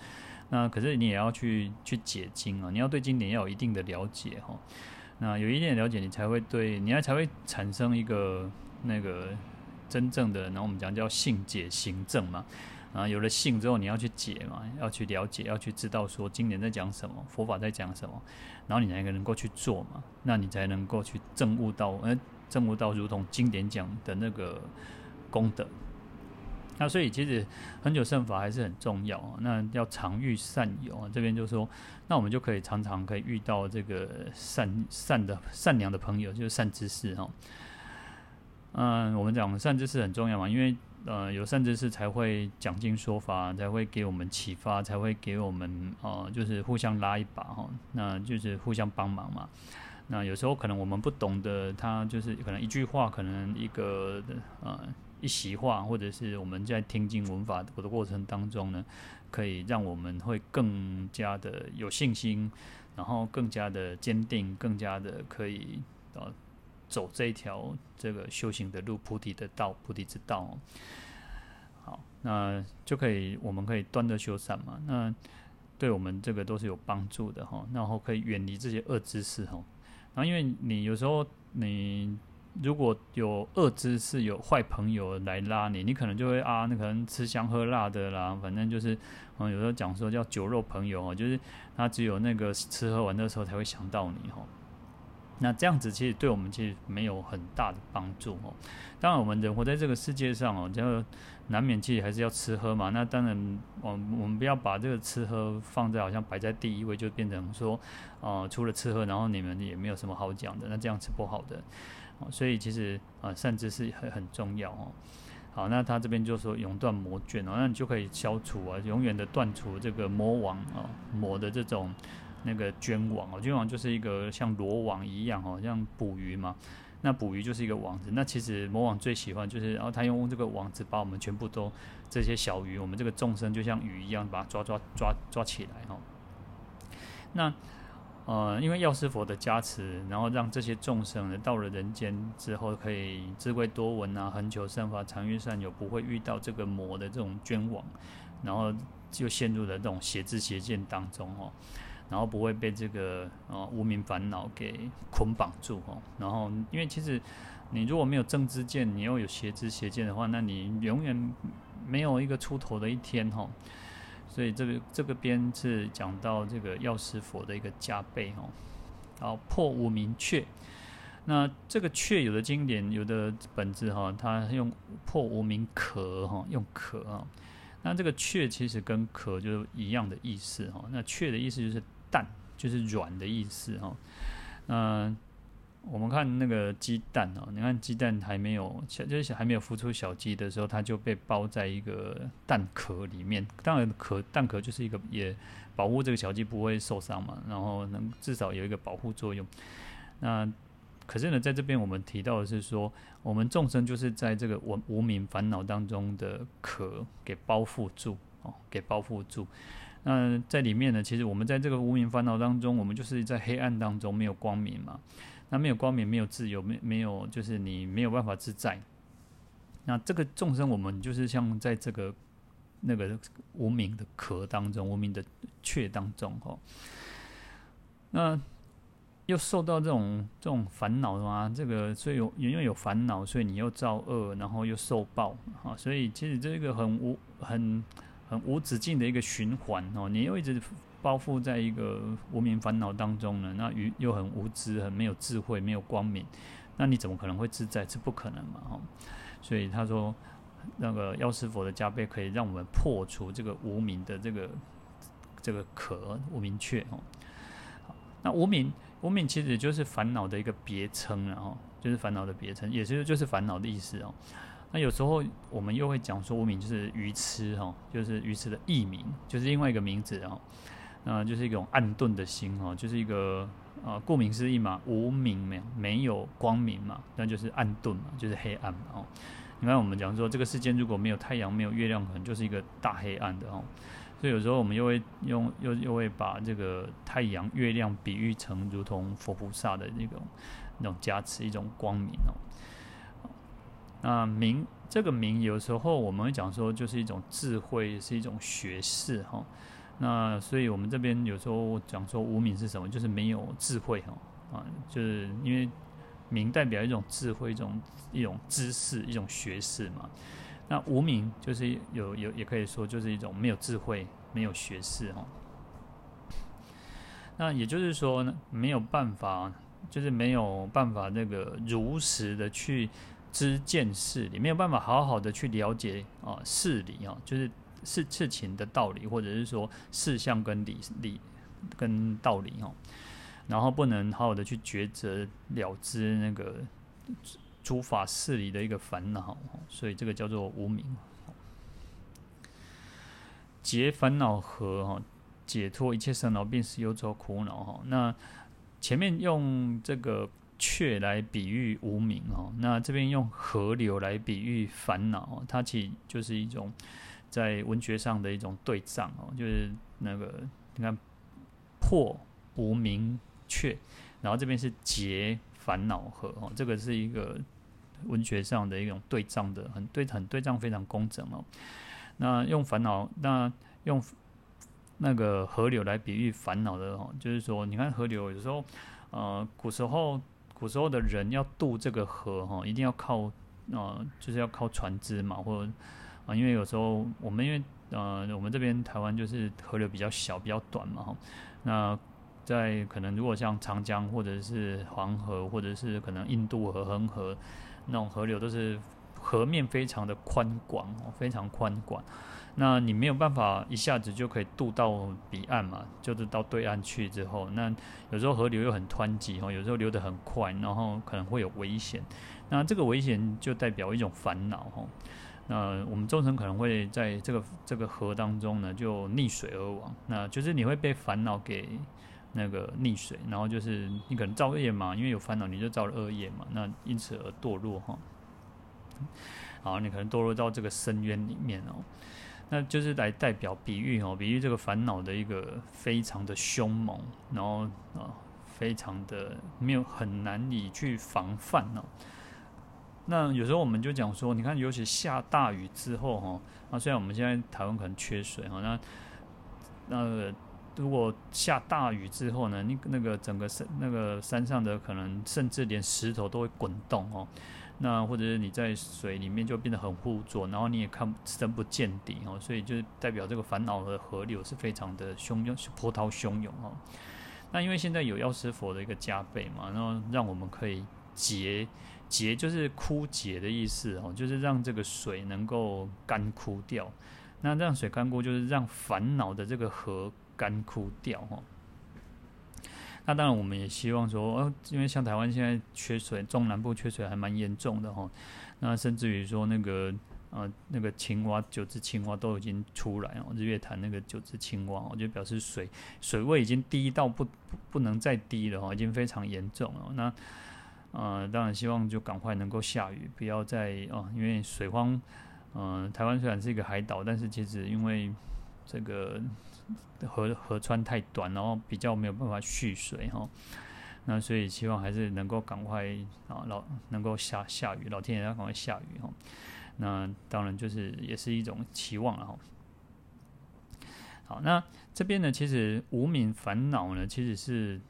[0.49, 4.57] 那可是你也要去去解经啊，你要对经典要有一定的了解哈。
[5.19, 8.49] 那有一定的了解，你才会对，你要才会产生一个
[8.83, 9.29] 那个
[9.87, 12.43] 真正的，然后我们讲叫信解行证嘛。
[12.93, 18.21] 啊，有了信之后，你要去解嘛，要去了解，要去知道说经典在讲什么，佛法在讲什么，
[18.67, 24.61] 然后你才能够去做嘛，那你才能够去证悟到，呃，证悟到如同经典讲的那个
[25.29, 25.65] 功德。
[26.77, 27.45] 那所以其实
[27.81, 29.37] 恒久胜法还是很重要啊。
[29.39, 31.69] 那要常遇善友啊，这边就说，
[32.09, 37.29] 那我们就可以常常可以遇到这个善善的善良的朋友，就是善知识哈。
[38.73, 40.75] 嗯，我们讲善知识很重要嘛，因为。
[41.03, 49.49] 呃，有善知识才会讲经说法，才会给我们启发，才会给我们呃，就是互相拉一把哈，那就是互相帮忙嘛。
[50.09, 54.21] 那有时候可能我们不懂的，他就是可能一句话，可能一个
[54.61, 54.79] 呃
[55.21, 58.85] 一席话，或者是我们在听经闻法的过程当中呢，
[59.31, 62.51] 可以让我们会更加的有信心，
[62.95, 65.79] 然后更加的坚定，更加的可以
[66.13, 66.31] 呃。
[66.91, 70.57] 走这一条这个修行的路，菩提的道，菩提之道。
[71.83, 74.77] 好，那就可以，我们可以断恶修善嘛。
[74.85, 75.15] 那
[75.79, 77.65] 对我们这个都是有帮助的哈。
[77.73, 79.53] 然后可以远离这些恶知识哈。
[80.13, 82.17] 然后因为你有时候你
[82.61, 88.97] 如果有恶知识，有坏朋友来拉你，你可能就会啊，那可能吃香喝辣的啦，反正就是
[89.39, 91.39] 嗯，有时候讲说叫酒肉朋友哦，就是
[91.77, 94.45] 他只有那个吃喝玩乐的时候才会想到你哈。
[95.43, 98.53] 那这样子其实对我们其实没有很大的帮助哦。
[98.99, 101.03] 当然，我们人活在这个世界上哦，就
[101.47, 102.91] 难免其实还是要吃喝嘛。
[102.91, 107.79] 那当然，我我们不要把这个吃喝放在好像摆在第一位，就变成说，
[108.21, 110.67] 呃，除了吃喝，然后你们也没有什么好讲的。
[110.69, 111.59] 那这样是不好的。
[112.29, 114.91] 所以其实啊，善知识很很重要哦。
[115.55, 121.91] 好，那他这边就说永断魔卷哦，那你就可以消除啊，永远的断除这个魔王啊，魔的这种。
[122.43, 126.55] 那个绢网哦，绢网就是一个像罗网一样哦，像捕鱼嘛。
[127.03, 128.11] 那捕鱼就是一个网子。
[128.13, 131.71] 那其实魔王最喜欢就是，然后他用这个网子把我们全部都
[132.09, 135.97] 这些小鱼，我们这个众生就像鱼一样，把它抓抓抓抓起来哈。
[137.33, 137.51] 那
[138.25, 147.83] 呃，因为药师佛的加持，然后让这些众生呢到了人间之后，可以智慧多闻啊，恒久胜法，常遇善友，不会遇到这个魔的这种绢网，
[148.43, 148.71] 然后
[149.09, 151.51] 就陷入了这种邪知邪见当中哦。
[152.11, 154.77] 然后不会被这个呃无名烦恼给
[155.09, 155.97] 捆绑住哦。
[156.19, 157.19] 然后因为其实
[157.71, 161.33] 你如果没有正知见，你又有邪知邪见的话，那你永远
[161.87, 163.49] 没有一个出头的一天哈。
[164.27, 168.49] 所以这个这个边是讲到这个药师佛的一个加倍哦。
[169.21, 170.45] 好，破无明却。
[171.23, 174.69] 那这个却有的经典有的本子哈，它用
[175.05, 177.25] 破无名壳哈，用壳啊。
[177.83, 180.83] 那这个却其实跟壳就一样的意思哈。
[180.91, 181.81] 那却的意思就是。
[182.11, 182.25] 蛋
[182.57, 183.95] 就是软的意思哈，
[184.67, 185.17] 嗯，
[185.89, 193.47] 我们看那个鸡蛋哦，你看鸡蛋还没有小，就是还没有孵出小鸡的时候，它就被包在一个蛋壳里面。
[193.63, 195.35] 当然壳蛋壳就是一个也
[195.75, 199.43] 保护这个小鸡不会受伤嘛，然后能至少有一个保护作用。
[200.19, 200.47] 那
[201.07, 202.93] 可是呢，在这边我们提到的是说，
[203.23, 209.47] 我们众生就是在这个无无明烦恼当中的壳给包覆住哦，给包覆住。
[210.03, 214.99] 那在里面呢，其实我们在这个无明烦恼当中，我们就是在黑暗当中没有光明嘛。
[215.49, 218.81] 那没有光明，没有自由，没没有就是你没有办法自在。
[219.85, 222.11] 那这个众生，我们就是像在这个
[222.79, 223.15] 那个
[223.53, 225.23] 无明的壳当中，无明的
[225.61, 226.57] 雀当中哈。
[228.09, 228.41] 那
[229.27, 235.77] 又受到这种这种烦恼的话，这个所以有因为有烦恼，所以你又造恶，然后又受报啊。
[235.77, 237.83] 所以其实这个很无很。
[238.31, 240.59] 很无止境的一个循环哦，你又一直
[241.01, 246.25] 包覆在一个无明烦恼当中呢，那又又很无知，很没有智慧，没有光明，
[246.77, 247.85] 那你怎么可能会自在？
[247.85, 248.79] 这不可能嘛，哈！
[249.41, 250.15] 所以他说，
[250.77, 254.49] 那个药师佛的加被可以让我们破除这个无明的这个
[255.41, 256.99] 这个壳，无明却哦。
[258.23, 264.13] 那无明无明其实就是烦恼的一个别称，然后就是烦恼的别称，也是就是烦恼的意思哦。
[264.71, 270.39] 那有时候我们又会讲说无明就是愚痴哈，就是愚痴的异名，就是另外一个名字哦。
[271.03, 273.49] 那就是一种暗钝的心哦，就是一个
[273.83, 279.05] 呃，顾名思义嘛，无明没没有光明嘛，那就是暗钝嘛，就是黑暗嘛哦。
[279.59, 283.63] 你看我们讲说这个世间如果没有太阳没有月亮，可能就是一个大黑暗的哦。
[284.19, 290.21] 所以有时候我们又会用又又会把这个太阳月亮比喻成如同佛菩萨的那种
[290.77, 292.33] 那种加持一种光明哦。
[294.01, 299.45] 那明这个明，有时候我们会讲说，就是一种智慧，是一种学识哈。
[299.99, 304.13] 那所以我们这边有时候讲说无明是什么，就是没有智慧哈
[304.51, 305.69] 啊，就是因为
[306.29, 310.09] 明代表一种智慧，一种一种知识，一种学识嘛。
[310.67, 315.25] 那无名就是有有也可以说就是一种没有智慧、没有学识哈。
[317.37, 319.51] 那也就是说呢，没有办法，
[319.89, 322.89] 就是没有办法那个如实的去
[323.31, 327.49] 知见事理，没有办法好好的去了解啊事理啊，就是
[327.83, 331.19] 事事情的道理，或者是说事项跟理理
[331.75, 332.73] 跟道理哈，
[333.47, 336.61] 然后不能好好的去抉择了知那个
[337.63, 340.85] 诸法事理的一个烦恼，所以这个叫做无明，
[343.61, 345.01] 结烦恼和哈。
[345.43, 348.15] 解脱一切生老病死忧愁苦恼哈，那
[348.79, 350.29] 前面用这个
[350.61, 356.71] 雀来比喻无明哦，那这边用河流来比喻烦恼，它其实就是一种
[357.31, 360.41] 在文学上的一种对仗哦，就是那个
[360.75, 360.95] 你看
[361.79, 362.15] 破
[362.55, 363.75] 无明雀，
[364.21, 367.35] 然后这边是结烦恼河哦，这个是一个
[368.05, 371.43] 文学上的一种对仗的很对很对仗非常工整哦。
[372.17, 373.51] 那用烦恼，那
[373.85, 373.99] 用。
[375.03, 378.63] 那个河流来比喻烦恼的哦，就是说，你看河流有时候，
[379.09, 380.21] 呃，古时候
[380.61, 383.31] 古时候的人要渡这个河哈，一定要靠
[383.71, 385.71] 呃，就是要靠船只嘛，或者
[386.27, 391.17] 啊，因为有时候我们因为呃，我们这边台湾就是河流比较小，比较短嘛哈。
[391.63, 391.97] 那
[392.45, 397.35] 在可能如果像长江或者是黄河，或者是可能印度河、恒河
[397.87, 398.79] 那种河流，都是
[399.19, 402.03] 河面非常的宽广哦，非常宽广。
[402.55, 407.73] 那你没有办法一下子就可以渡到彼岸嘛，就是到对岸去之后，那
[408.11, 412.03] 有时候河流又很湍急哦，有时候流得很快，然后可能会有危险。
[412.49, 414.85] 那这个危险就代表一种烦恼哦。
[415.47, 419.93] 那我们众生可能会在这个这个河当中呢，就溺水而亡。
[420.07, 421.67] 那就是你会被烦恼给
[422.33, 427.97] 那个溺水，然后就是你可能造业嘛，因为有烦恼你就造了恶业嘛，那因此而堕落哈。
[429.63, 431.83] 好，你可能堕落到这个深渊里面哦。
[432.53, 436.99] 那就是来代表比喻哦，比喻这个烦恼的一个非常的凶猛，
[437.33, 437.61] 然后
[437.97, 438.11] 啊，
[438.45, 441.83] 非常的没有很难以去防范哦。
[443.05, 448.77] 那有时候我们就讲说，你看，尤其下大雨之后哈，啊，虽然我们现在台湾可能缺水哈，那
[449.87, 450.33] 那个
[450.75, 457.25] 如果下大雨之后呢，你那个整个山那个山上的可能甚至连石头都会滚动哦。
[457.83, 466.71] 那或者是你在水里面就变得很污浊，然后你也看深不见底哦，所以就代表这个烦恼的河流是非常的汹涌，波涛汹涌哦。
[467.51, 471.67] 那因为现在有药师佛的一个加被嘛，然后让我们可以结
[472.07, 476.91] 结就是枯竭的意思哦，就是让这个水能够干枯掉。
[477.41, 481.39] 那让水干枯就是让烦恼的这个河干枯掉哈。
[483.05, 488.09] 那当然，我们也希望说，哦，因为像台湾现在缺水，中南部缺水还蛮严重的哈。
[488.59, 489.91] 那甚至于说，那个
[490.29, 493.33] 呃，那个青蛙，九只青蛙都已经出来哦。
[493.35, 495.67] 日月潭那个九只青蛙，我就表示水
[495.99, 497.27] 水位已经低到不
[497.71, 499.91] 不，能再低了哈，已经非常严重了。
[499.95, 500.13] 那
[500.91, 505.01] 呃，当然希望就赶快能够下雨，不要再哦，因为水荒。
[505.55, 508.13] 嗯、台湾虽然是一个海岛，但是其实因为
[508.65, 509.19] 这个。
[510.07, 513.29] 河河川太短，然后比较没有办法蓄水哈，
[514.05, 515.85] 那所以希望还是能够赶快
[516.27, 519.09] 啊老能够下下雨，老天爷要赶快下雨哈。
[519.77, 522.37] 那当然就是也是一种期望了哈。
[524.25, 527.81] 好，那这边呢，其实无名烦恼呢，其实是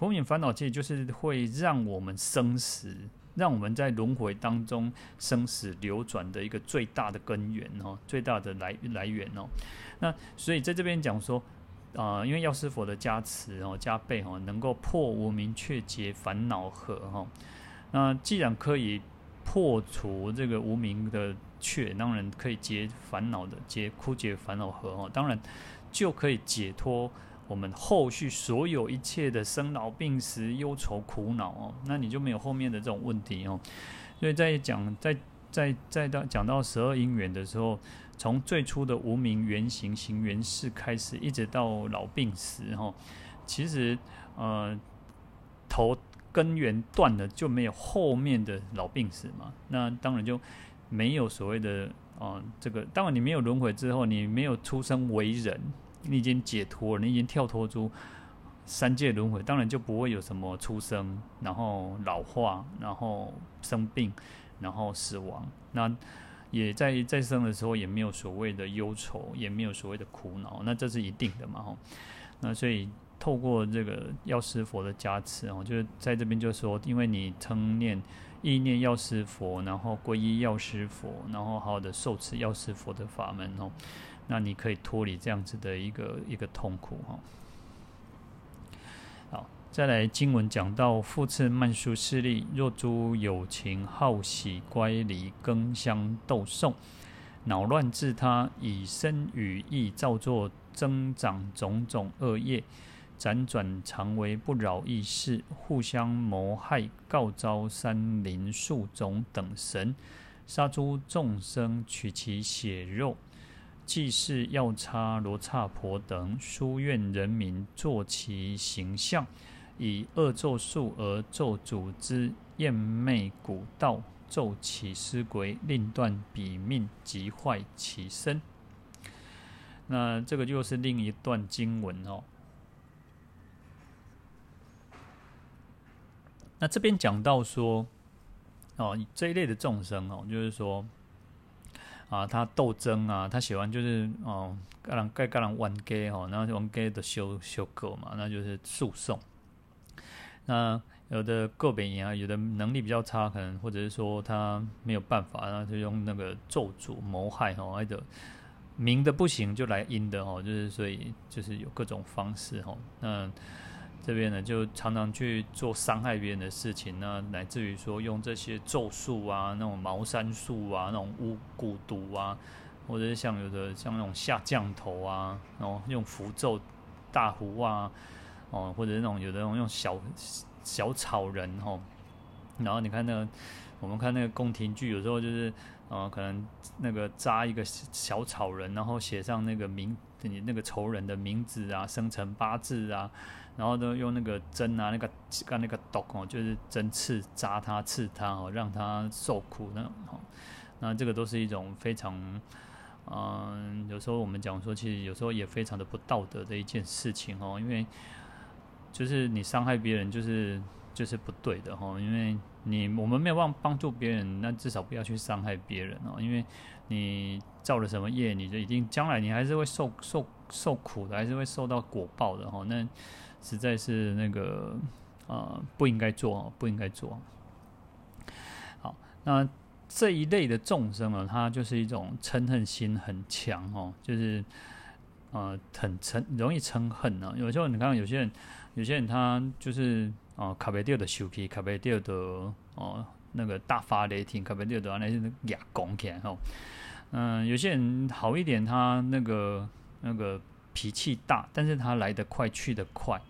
[0.00, 3.08] 无名烦恼，其实就是会让我们生死。
[3.34, 9.48] 让我们在轮回当中生死流转的一个最大的根源哦，最大的来来源哦。
[10.00, 11.42] 那所以在这边讲说，
[11.96, 17.26] 啊、因为药师佛的加持哦，加被哦，能够破无明却结烦恼河哈。
[17.90, 19.00] 那既然可以
[19.44, 25.38] 破除这个无明的却，当然可以结烦恼的结枯结烦恼河哈，当然
[25.90, 27.10] 就可以解脱。
[27.52, 33.60] 我们后续所有一切的生老病死、忧愁苦恼哦，那你就没有后面的这种问题哦。
[34.18, 35.14] 所以在讲在
[35.50, 37.78] 在在到讲到十二因缘的时候，
[38.16, 42.94] 从最初的无名原型行缘识开始，一直到老病死哈，
[43.44, 43.98] 其实
[44.34, 44.74] 呃
[45.68, 45.94] 头
[46.32, 49.52] 根源断了，就没有后面的老病死嘛。
[49.68, 50.40] 那当然就
[50.88, 55.60] 没有所谓的啊、这个，当然你没有轮回之后，你没有出生为人。
[56.02, 57.90] 你已经解脱了，你已经跳脱出
[58.64, 64.12] 三界轮回，当然就不会有什么出生，然后老化，然后生病，
[64.60, 65.46] 然后死亡。
[65.72, 65.90] 那
[66.50, 71.62] 也在在生的时候也没有所谓的忧愁，也没有所谓的苦恼，那这是一定的嘛？
[71.62, 71.76] 吼。
[72.40, 72.88] 那所以
[73.18, 78.02] 透过这个药师佛的加持哦，就是在这边就说，因为你称念
[78.42, 83.70] 意念药师佛，然后皈依药师佛，然后好好的受持药师佛的法门哦，
[84.32, 87.18] 那你可以脱离这样子的一个一个痛苦哈。
[89.30, 96.72] 好，再来经文讲到复次曼殊室利，若诸有情好喜乖离更相斗讼，
[97.44, 102.64] 恼乱自他，以身语意造作增长种种恶业。
[103.18, 109.94] 辗转常为不饶益事，互相谋害，告召山林树种等神，
[110.46, 113.14] 杀诸众生，取其血肉，
[113.92, 119.26] 祭祀药叉罗刹婆等，书院人民作其形象，
[119.76, 128.40] 以恶咒术而咒诅之厌魅蛊道，咒其尸鬼，令断彼命，及坏其身。
[129.88, 132.24] 那这个就是另一段经文哦。
[136.60, 137.86] 那这边讲到说，
[138.78, 140.82] 哦，这一类的众生哦，就是说，
[142.12, 149.18] 啊，他斗争啊，他喜欢就是哦，各人各各人冤家哦，然后冤家的修修狗嘛，那就是诉讼。
[150.44, 158.02] 那有的个别啊，有的能力比较差，可能或者是说他没有办法，然后就用那个咒诅谋害哦，或者
[158.76, 163.30] 明的不行就来阴的哦，就是所以就是有各种方式哦，那。
[164.04, 172.36] 这边呢，就常常去做伤害别人的事情，那乃至于说用这些咒术啊，那种茅山术啊，那种巫蛊毒啊，
[172.88, 176.60] 或者是像有的像那种下降头啊，然后用符咒
[177.12, 177.88] 大胡啊，
[178.50, 179.96] 哦，或者那种有的那种用小
[180.64, 181.78] 小草人哦，
[182.58, 183.28] 然后你看那个，
[183.78, 185.52] 我们看那个宫廷剧，有时候就是，
[185.88, 186.44] 呃，可能
[186.78, 193.08] 那个扎一个小草人，然后写上那个名，你那个仇人的名字啊，生辰八字啊。
[193.56, 195.08] 然后呢，用那个针啊，那个
[195.44, 200.18] 干那个毒哦，就是针刺扎他、刺他哦，让他受苦那种哦。
[200.80, 202.40] 那这个都是一种非常，
[203.06, 207.60] 嗯，有时候我们讲说，其实有时候也非常的不道德的一件事情哦。
[207.60, 207.86] 因为
[208.90, 210.60] 就是你伤害别人，就是
[210.94, 212.00] 就是不对的哈。
[212.00, 216.20] 因为你我们没有办法帮助别人，那至少不要去伤害别人哦。
[216.20, 216.44] 因为
[216.88, 222.64] 你造了什么业，你就一定将来你还是会受受受苦的，还是会受到果报的哈。
[222.66, 222.84] 那
[223.42, 224.76] 实在是那个
[225.26, 227.20] 啊、呃，不应该做，不应该做。
[228.80, 229.46] 好，那
[229.88, 234.42] 这一类的众生啊，他就是一种嗔恨心很强哦，就是
[235.32, 237.34] 呃很嗔，容易嗔恨啊。
[237.36, 238.30] 有时候你看，有些人，
[238.74, 242.14] 有些人他就是啊，卡贝蒂的修皮，卡贝蒂的
[242.76, 246.38] 哦，那个大发雷霆，卡贝蒂的那些牙拱起来哦。
[247.14, 249.68] 嗯、有些人好一点，他那个
[250.00, 250.40] 那个
[250.72, 253.20] 脾气大，但是他来得快，去得快。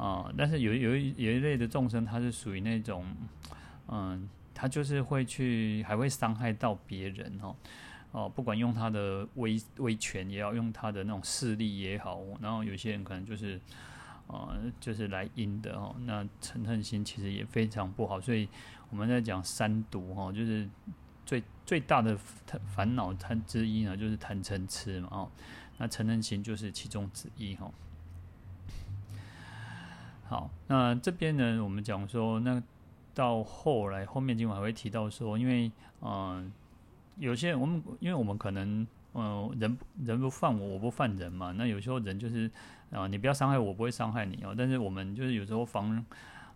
[0.00, 3.04] 啊、但是有有一有一类的众生，他是属于那种，
[3.86, 7.54] 嗯，他就是会去，还会伤害到别人哦，
[8.12, 13.60] 哦、不管用他的威威权也好，用他的那种势力也好，然后有些人可能就是，
[14.26, 18.48] 呃，就是来阴的哦，那嗔恨心其实也非常不好，所以
[18.88, 20.66] 我们在讲三毒哈，就是
[21.26, 22.16] 最最大的
[22.74, 25.30] 烦恼贪之一呢，就是贪嗔痴嘛哦，
[25.76, 27.70] 那嗔恨心就是其中之一哈。
[30.30, 32.62] 好，那这边呢，我们讲说，那
[33.12, 35.66] 到后来后面今晚还会提到说，因为
[36.02, 36.52] 嗯、呃，
[37.16, 41.50] 有些我们因为我们可能嗯、呃，人人不犯我，我不犯人嘛。
[41.50, 42.48] 那有时候人就是
[42.92, 44.54] 啊、你不要伤害我，我不会伤害你哦。
[44.56, 45.96] 但是我们就是有时候防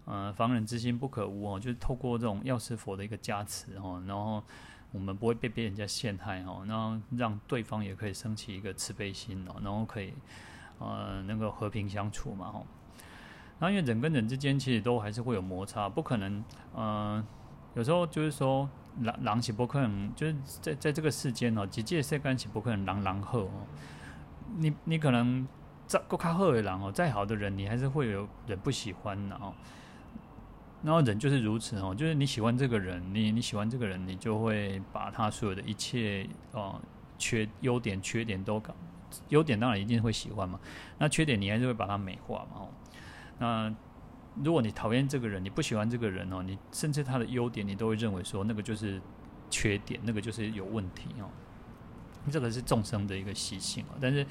[0.06, 4.40] 嗯、呃，防人之心不可无哦，就是透过这种药师佛的一个加持哦，然后
[4.92, 10.14] 我们不会被别人家陷害哦，然后让对方也可以升起一个慈悲心哦，然后可以
[10.78, 12.64] 呃，能够和平相处嘛哦。
[13.58, 16.44] 然后，因为人跟人之间其实都还是会有摩擦，不可能。
[16.76, 17.24] 嗯、
[17.74, 18.68] 有时候就是说，
[19.00, 23.66] 狼狼岂不可能，就是在在这个世间哦，几界世间岂不可能狼狼后哦。
[24.56, 25.46] 你你可能
[25.86, 29.54] 再够卡好的狼哦，再好的人，你还是会有人不喜欢的哦。
[30.82, 36.78] 然后人就是如此哦，就是你喜欢这个人，你你喜欢这个人，你就会把他所有的一切哦，
[37.16, 38.62] 缺优点缺点都。
[39.28, 40.58] 优点当然一定会喜欢嘛，
[40.98, 42.68] 那缺点你还是会把它美化嘛哦。
[43.38, 43.74] 那
[44.42, 49.00] 如果你讨厌这个人，你不喜欢这个人哦，你甚至他的优点，你都会认为说那个就是
[49.48, 51.28] 缺点，那个就是有问题哦。
[52.30, 53.94] 这个是众生的一个习性哦。
[54.00, 54.26] 但是，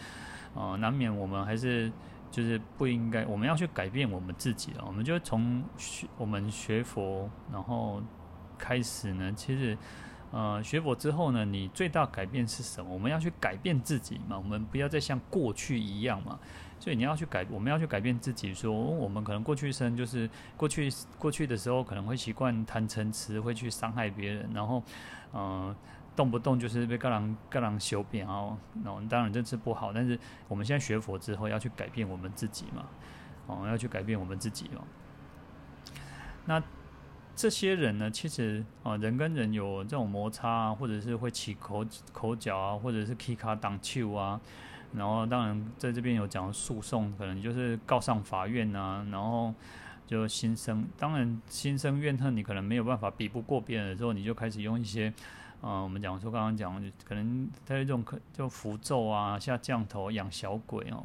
[0.55, 1.91] 呃，难免我们还是
[2.31, 4.83] 就是不应该，我们要去改变我们自己了。
[4.85, 8.01] 我们就从学我们学佛，然后
[8.57, 9.77] 开始呢，其实
[10.31, 12.91] 呃，学佛之后呢，你最大改变是什么？
[12.91, 14.37] 我们要去改变自己嘛。
[14.37, 16.39] 我们不要再像过去一样嘛。
[16.83, 24.83] 所以你要去改，我们要去改变自己说，我们可能过去生就是过去过去的时候可能会习惯贪嗔痴，会去伤害别人，然后
[25.33, 25.73] 嗯、
[26.13, 29.93] 动不动就是被各人各人修扁哦，那当然这是不好。
[29.93, 30.19] 但是
[30.49, 32.85] 我们现在学佛之后要去改变我们自己嘛，
[33.47, 34.83] 哦，要去改变我们自己嘛。
[36.43, 36.61] 那
[37.33, 44.41] 这些人呢，其实啊，人跟人有这种摩擦，或者是会起口口角啊，或者是起卡挡球啊。
[44.95, 49.53] 然后，当然，在这边有讲诉讼，可能就是告上法院啊，然后
[50.05, 55.11] 就心生，当然心生怨恨，你可能没有办法比不过别人的时候，你就开始用一些，
[55.61, 61.03] 嗯、我们讲说刚刚讲，可能他这种可就符咒啊，下降头养小鬼哦，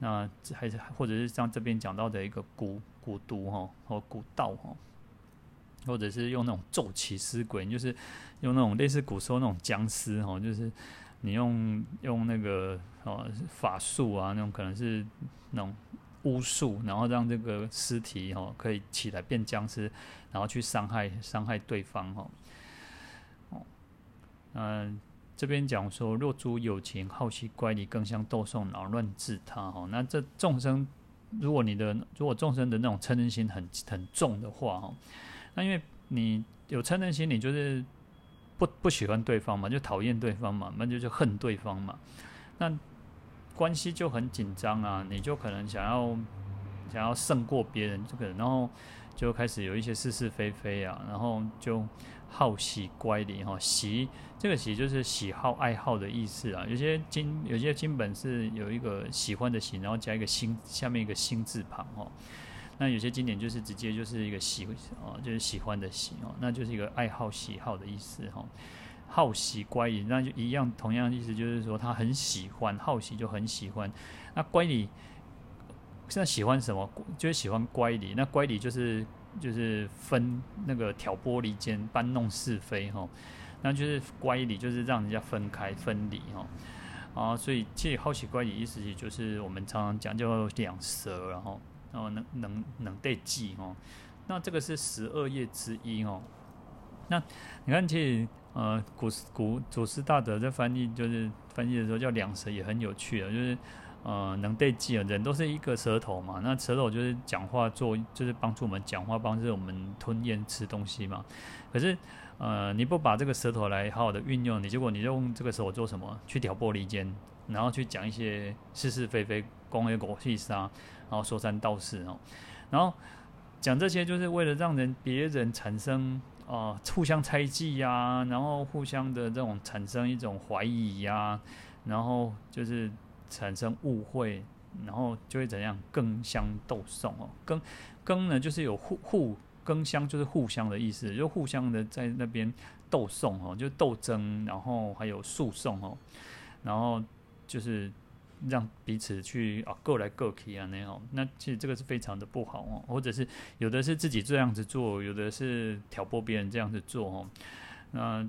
[0.00, 4.76] 那还是或者是像这边讲到的一个蛊蛊毒哈，或蛊道哈，
[5.86, 7.96] 或者是用那种咒起尸鬼，就是
[8.40, 10.70] 用那种类似古时候那种僵尸哈，就是。
[11.26, 15.06] 你用用那个哦法术啊，那种可能是
[15.50, 15.74] 那种
[16.24, 19.90] 巫术，然后让这个尸体哦可以起来变僵尸，
[20.32, 22.14] 然后去伤害伤害对方。
[23.50, 23.62] 哦，
[24.54, 25.00] 嗯，
[25.36, 29.86] 这边讲说，若诸有情好奇乖离，更相斗讼，扰乱自他哈。
[29.90, 30.86] 那这众生，
[31.40, 34.94] 如果你的如果众生的那种嗔恨心很很重的话哈，
[35.54, 37.84] 那因为你有嗔恨心，你就是。
[38.56, 41.98] 不不喜欢对方嘛，就讨厌对方嘛，那就就恨对方嘛，
[42.56, 42.72] 那
[43.54, 46.16] 关系就很紧张啊，你就可能想要
[46.92, 48.68] 想要胜过别人，这个然后
[49.14, 51.86] 就开始有一些是是非非啊，然后就
[52.28, 62.10] 好喜乖离哈，喜这个喜就是喜好爱好的意思啊，有些经有些经本是有一个喜欢的喜，然后加一个心，下面一个心字旁哦。
[62.78, 64.66] 那有些经典就是直接就是一个喜
[65.00, 68.44] 哦，就是喜欢的喜哦，那就是一个爱好喜好的意思哈。
[69.14, 73.88] 好喜乖理，那就一样，同样的意思就是说他很喜欢，好习就很喜欢。
[74.34, 74.88] 那乖理
[76.08, 76.90] 现在喜欢什么？
[77.16, 78.14] 就是喜欢乖理。
[78.16, 79.06] 那乖理就是
[79.40, 83.08] 就是分那个挑拨离间、搬弄是非哈。
[83.62, 86.46] 那就是乖理，就是让人家分开、分离哈。
[87.14, 91.60] 啊，所以其实好习乖理意思也就是我们常常讲叫两舌，然后。
[91.92, 93.72] 然后，能能能对记哦，
[94.26, 96.20] 那这个是十二业之一哦。
[97.08, 97.22] 那
[97.64, 103.30] 你看，其实呃，古古祖师大德在翻译，就是翻译的时候叫两舌，也很有趣啊。
[103.30, 103.56] 就是
[104.02, 106.40] 呃，能对记啊，人都是一个舌头嘛。
[106.42, 111.24] 那舌头就是讲话做，就是帮助我们讲话，帮助我们吞咽吃东西嘛。
[111.72, 111.96] 可是
[112.38, 116.18] 呃，你不把这个舌头来好好的运用，你结果你用这个舌头做什么？
[116.26, 117.14] 去挑拨离间，
[117.48, 119.44] 然后去讲一些是是非非。
[119.70, 120.70] 公业狗屁杀，
[121.10, 122.16] 然后说三道四哦，
[122.70, 122.94] 然后
[123.60, 131.40] 讲这些就是为了让人别人产生啊、互相猜忌呀、然后互相的这种产生一种怀疑呀、
[131.84, 132.90] 然后就是
[133.30, 134.44] 产生误会，
[134.84, 137.60] 然后就会怎样更相斗讼哦，更
[138.02, 142.52] 更呢就是有互互更相就是互相的意思，就互相的在那边
[142.90, 145.96] 斗讼哦，就斗争，然后还有诉讼哦，
[146.62, 147.02] 然后
[147.46, 147.90] 就是。
[148.48, 153.26] 让彼此去啊，各来各去啊，那样，那其实这个是非常的不好哦，或者是
[153.58, 157.28] 有的是自己这样子做，有的是挑拨别人这样子做哦。
[157.92, 158.28] 那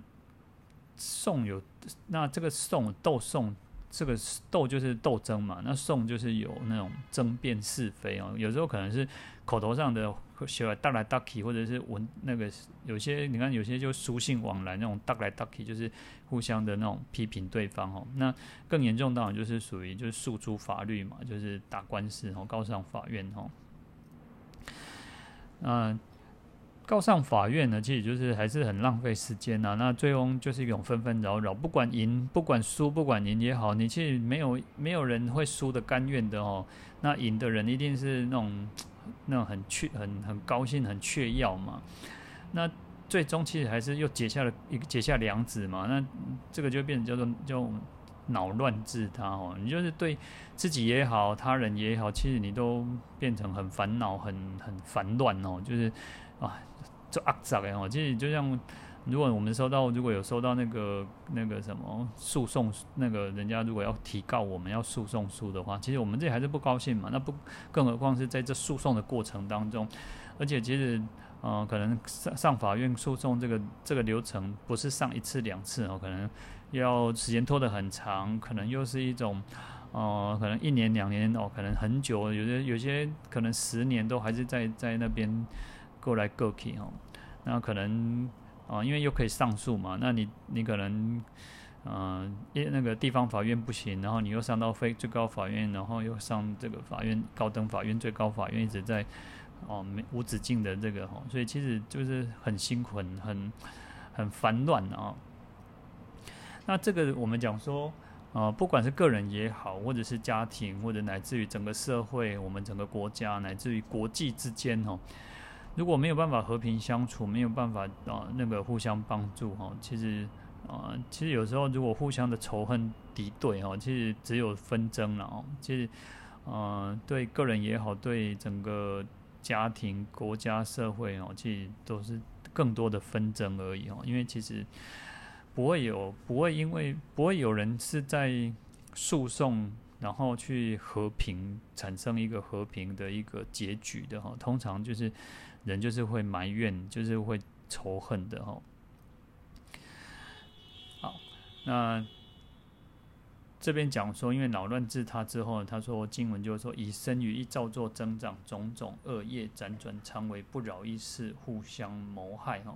[0.96, 1.62] 讼有，
[2.08, 3.56] 那这个讼斗讼，
[3.90, 4.16] 这个
[4.50, 9.08] 斗就是斗争嘛，那讼就是有那种争辩是非哦，有时候可能是
[9.46, 10.14] 口头上的。
[10.46, 12.52] 学来大来大去，或者是文那个
[12.86, 15.90] 有些你看有些就书信往来那种大来大去，就是
[16.26, 18.06] 互相的那种批评对方哦。
[18.16, 18.34] 那
[18.68, 23.50] 更严重当然就是属于就是诉诸法律嘛，就是打官司哦，告上法院哦。
[25.62, 26.00] 嗯，
[26.86, 29.76] 告上法院呢，其实就是还是很浪费时间呐。
[29.80, 36.66] 那最终就是一种纷纷扰扰，不管赢不管输不管赢也好，你其实没有没有人会输的甘愿的哦。
[37.02, 38.68] 那赢的人一定是那种。
[39.26, 41.82] 那种很确很很高兴很雀跃嘛，
[42.52, 42.70] 那
[43.08, 46.06] 最终其实还是又结下了一结下梁子嘛，那
[46.52, 47.70] 这个就变成叫做叫
[48.28, 50.18] 恼乱治他哦，你就是对
[50.56, 52.86] 自己也好，他人也好，其实你都
[53.20, 55.92] 变成很烦恼很很烦乱哦，就是
[56.40, 56.60] 啊，
[57.10, 58.60] 就阿杂的哦，其实就像。
[59.06, 67.10] 如果我们收到，如果有收到那个那个什么诉讼，那个人家如果要提告我们要诉讼书的话，其实我们这还是不高兴嘛。
[67.12, 67.32] 那不，
[67.72, 69.88] 更何况是在这诉讼的过程当中，
[70.40, 71.00] 而且其实，
[71.42, 76.28] 呃，可能上上法院诉讼这个这个流程不是上一次两次哦，可能
[76.72, 79.40] 要时间拖得很长，可能又是一种，
[79.92, 85.46] 呃，可能一年两年哦，可能很久，有些有些可能十年都还是在在那边
[86.02, 86.92] 过来过去哦，
[87.44, 88.28] 那可能。
[88.68, 91.24] 啊，因为又可以上诉嘛，那你你可能，
[91.86, 99.06] 嗯，因那个地方法院不行，然后你又上到非最高法院，然后又上这个法院高等法院、最高法院，一直在
[99.68, 103.54] 哦没无止境的这个哦，所以其实就是很辛苦、很很
[104.14, 105.14] 很烦乱啊。
[106.66, 107.94] 那这个我们讲说，
[108.34, 115.00] 呃，不管是个人也好，或者是家庭，或者乃至于整个社会，我们整个国家，乃至于国际之间哦，
[115.76, 120.28] 如果没有办法和平相处，没有办法啊那个互相帮助哈，其实。
[120.68, 125.46] 啊、其实有时候如果互相的仇恨敌对哦，其实只有纷争了哦。
[125.62, 125.88] 其实，
[126.44, 129.06] 呃，对个人也好，对整个
[129.44, 132.20] 家庭、国家、社会哦，其实都是
[132.52, 134.00] 更多的纷争而已哦。
[134.06, 134.66] 因为其实
[135.54, 138.52] 不会有，不会因为不会有人是在
[138.96, 144.36] 诉讼，然后去和平产生一个和平的一个结局的哈。
[144.40, 145.12] 通常就是
[145.66, 148.62] 人就是会埋怨，就是会仇恨的哈。
[151.66, 152.06] 那
[153.60, 162.76] 这边讲说，因为扰乱自他之后，他说经文就是说，以身与意造作增长种种恶业，辗转常为不饶益事，互相谋害哈。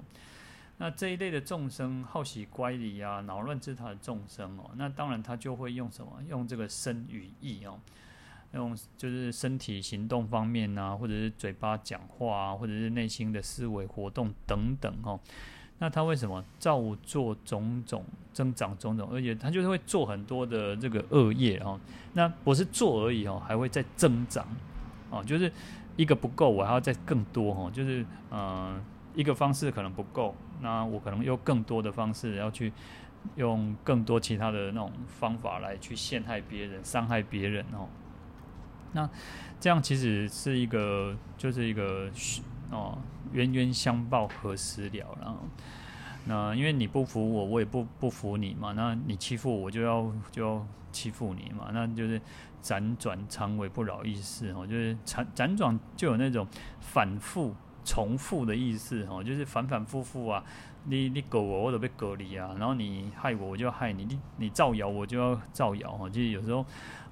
[0.79, 6.23] 那这一类的众生，好喜乖离啊，扰乱自他的众生哦，那当然他就会用什么？
[6.27, 7.79] 用这个身与意哦，
[8.53, 15.19] 用就是身体行动方面啊，或者是嘴巴讲话啊，或者是内心的思维活动等等哦。
[15.81, 21.79] 那他为什么造作种种增长种种，而且他就是会做很多的这个恶业哦。
[22.13, 24.45] 那不是做而已哦，还会再增长
[25.09, 25.23] 哦。
[25.23, 25.49] 就是
[25.95, 27.71] 一个不够，我还要再更多哦。
[27.73, 28.77] 就是呃，
[29.15, 32.73] 一个方式可能不够，那我可能用更多的方式要去
[33.37, 37.87] 用更多其他的那种方法来去陷害别人、伤害别人哦。
[38.93, 39.09] 那
[39.59, 42.09] 这样其实是一个，就是一个。
[42.71, 42.95] 哦，
[43.31, 45.17] 冤冤相报何时了？
[45.19, 45.39] 然后，
[46.25, 48.73] 那因为你不服我，我也不不服你嘛。
[48.73, 51.71] 那你欺负我，就要就要欺负你嘛。
[51.73, 52.21] 那就是
[52.61, 56.45] 辗转常为不饶益事哦，就是辗辗转就有那种
[56.79, 60.43] 反复重复的意思哦，就是反反复复啊。
[60.83, 62.55] 你你搞我，我都被隔离啊。
[62.59, 64.05] 然后你害我，我就害你。
[64.05, 66.07] 你你造谣，我就要造谣哦。
[66.07, 66.63] 就是有时候，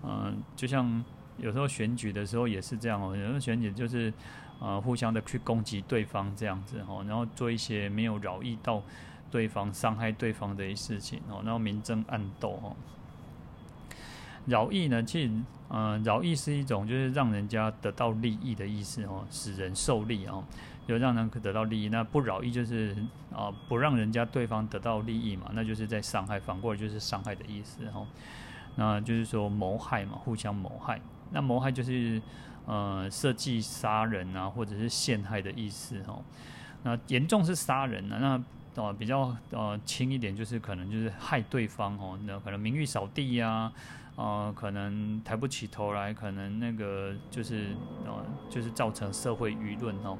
[0.03, 1.03] 嗯、就像
[1.37, 3.15] 有时候选举的时候也是这样哦。
[3.15, 4.13] 有时候选举就是。
[4.59, 8.81] 呃，互相的去攻击对方这样子哈，然后做一些没有饶意到
[9.29, 12.75] 对方、伤害对方的一些事情哦，然后明争暗斗哦。
[14.47, 15.31] 饶意呢，其实
[15.69, 20.43] 呃，饶意是一种就是让人家得到利益的意思哦，使人受利哦，
[20.87, 21.89] 就让人可得到利益。
[21.89, 22.95] 那不饶意就是
[23.31, 28.03] 啊，不让人家对方得到利益嘛，那就是在伤害，反过来就是伤害的意思哈。
[28.75, 30.99] 那就是说谋害嘛，互相谋害。
[31.31, 32.21] 那谋害就是。
[32.69, 36.21] 呃，设计杀人啊，或者是陷害的意思哦。
[36.83, 38.17] 那严重是杀人啊，
[38.75, 42.19] 那呃比较呃轻一点，就是可能就是害对方哦。
[42.25, 43.71] 那可能名誉扫地呀，
[44.17, 47.67] 呃，可能抬不起头来，可能那个就是
[48.05, 50.17] 呃就是造成社会舆论哦。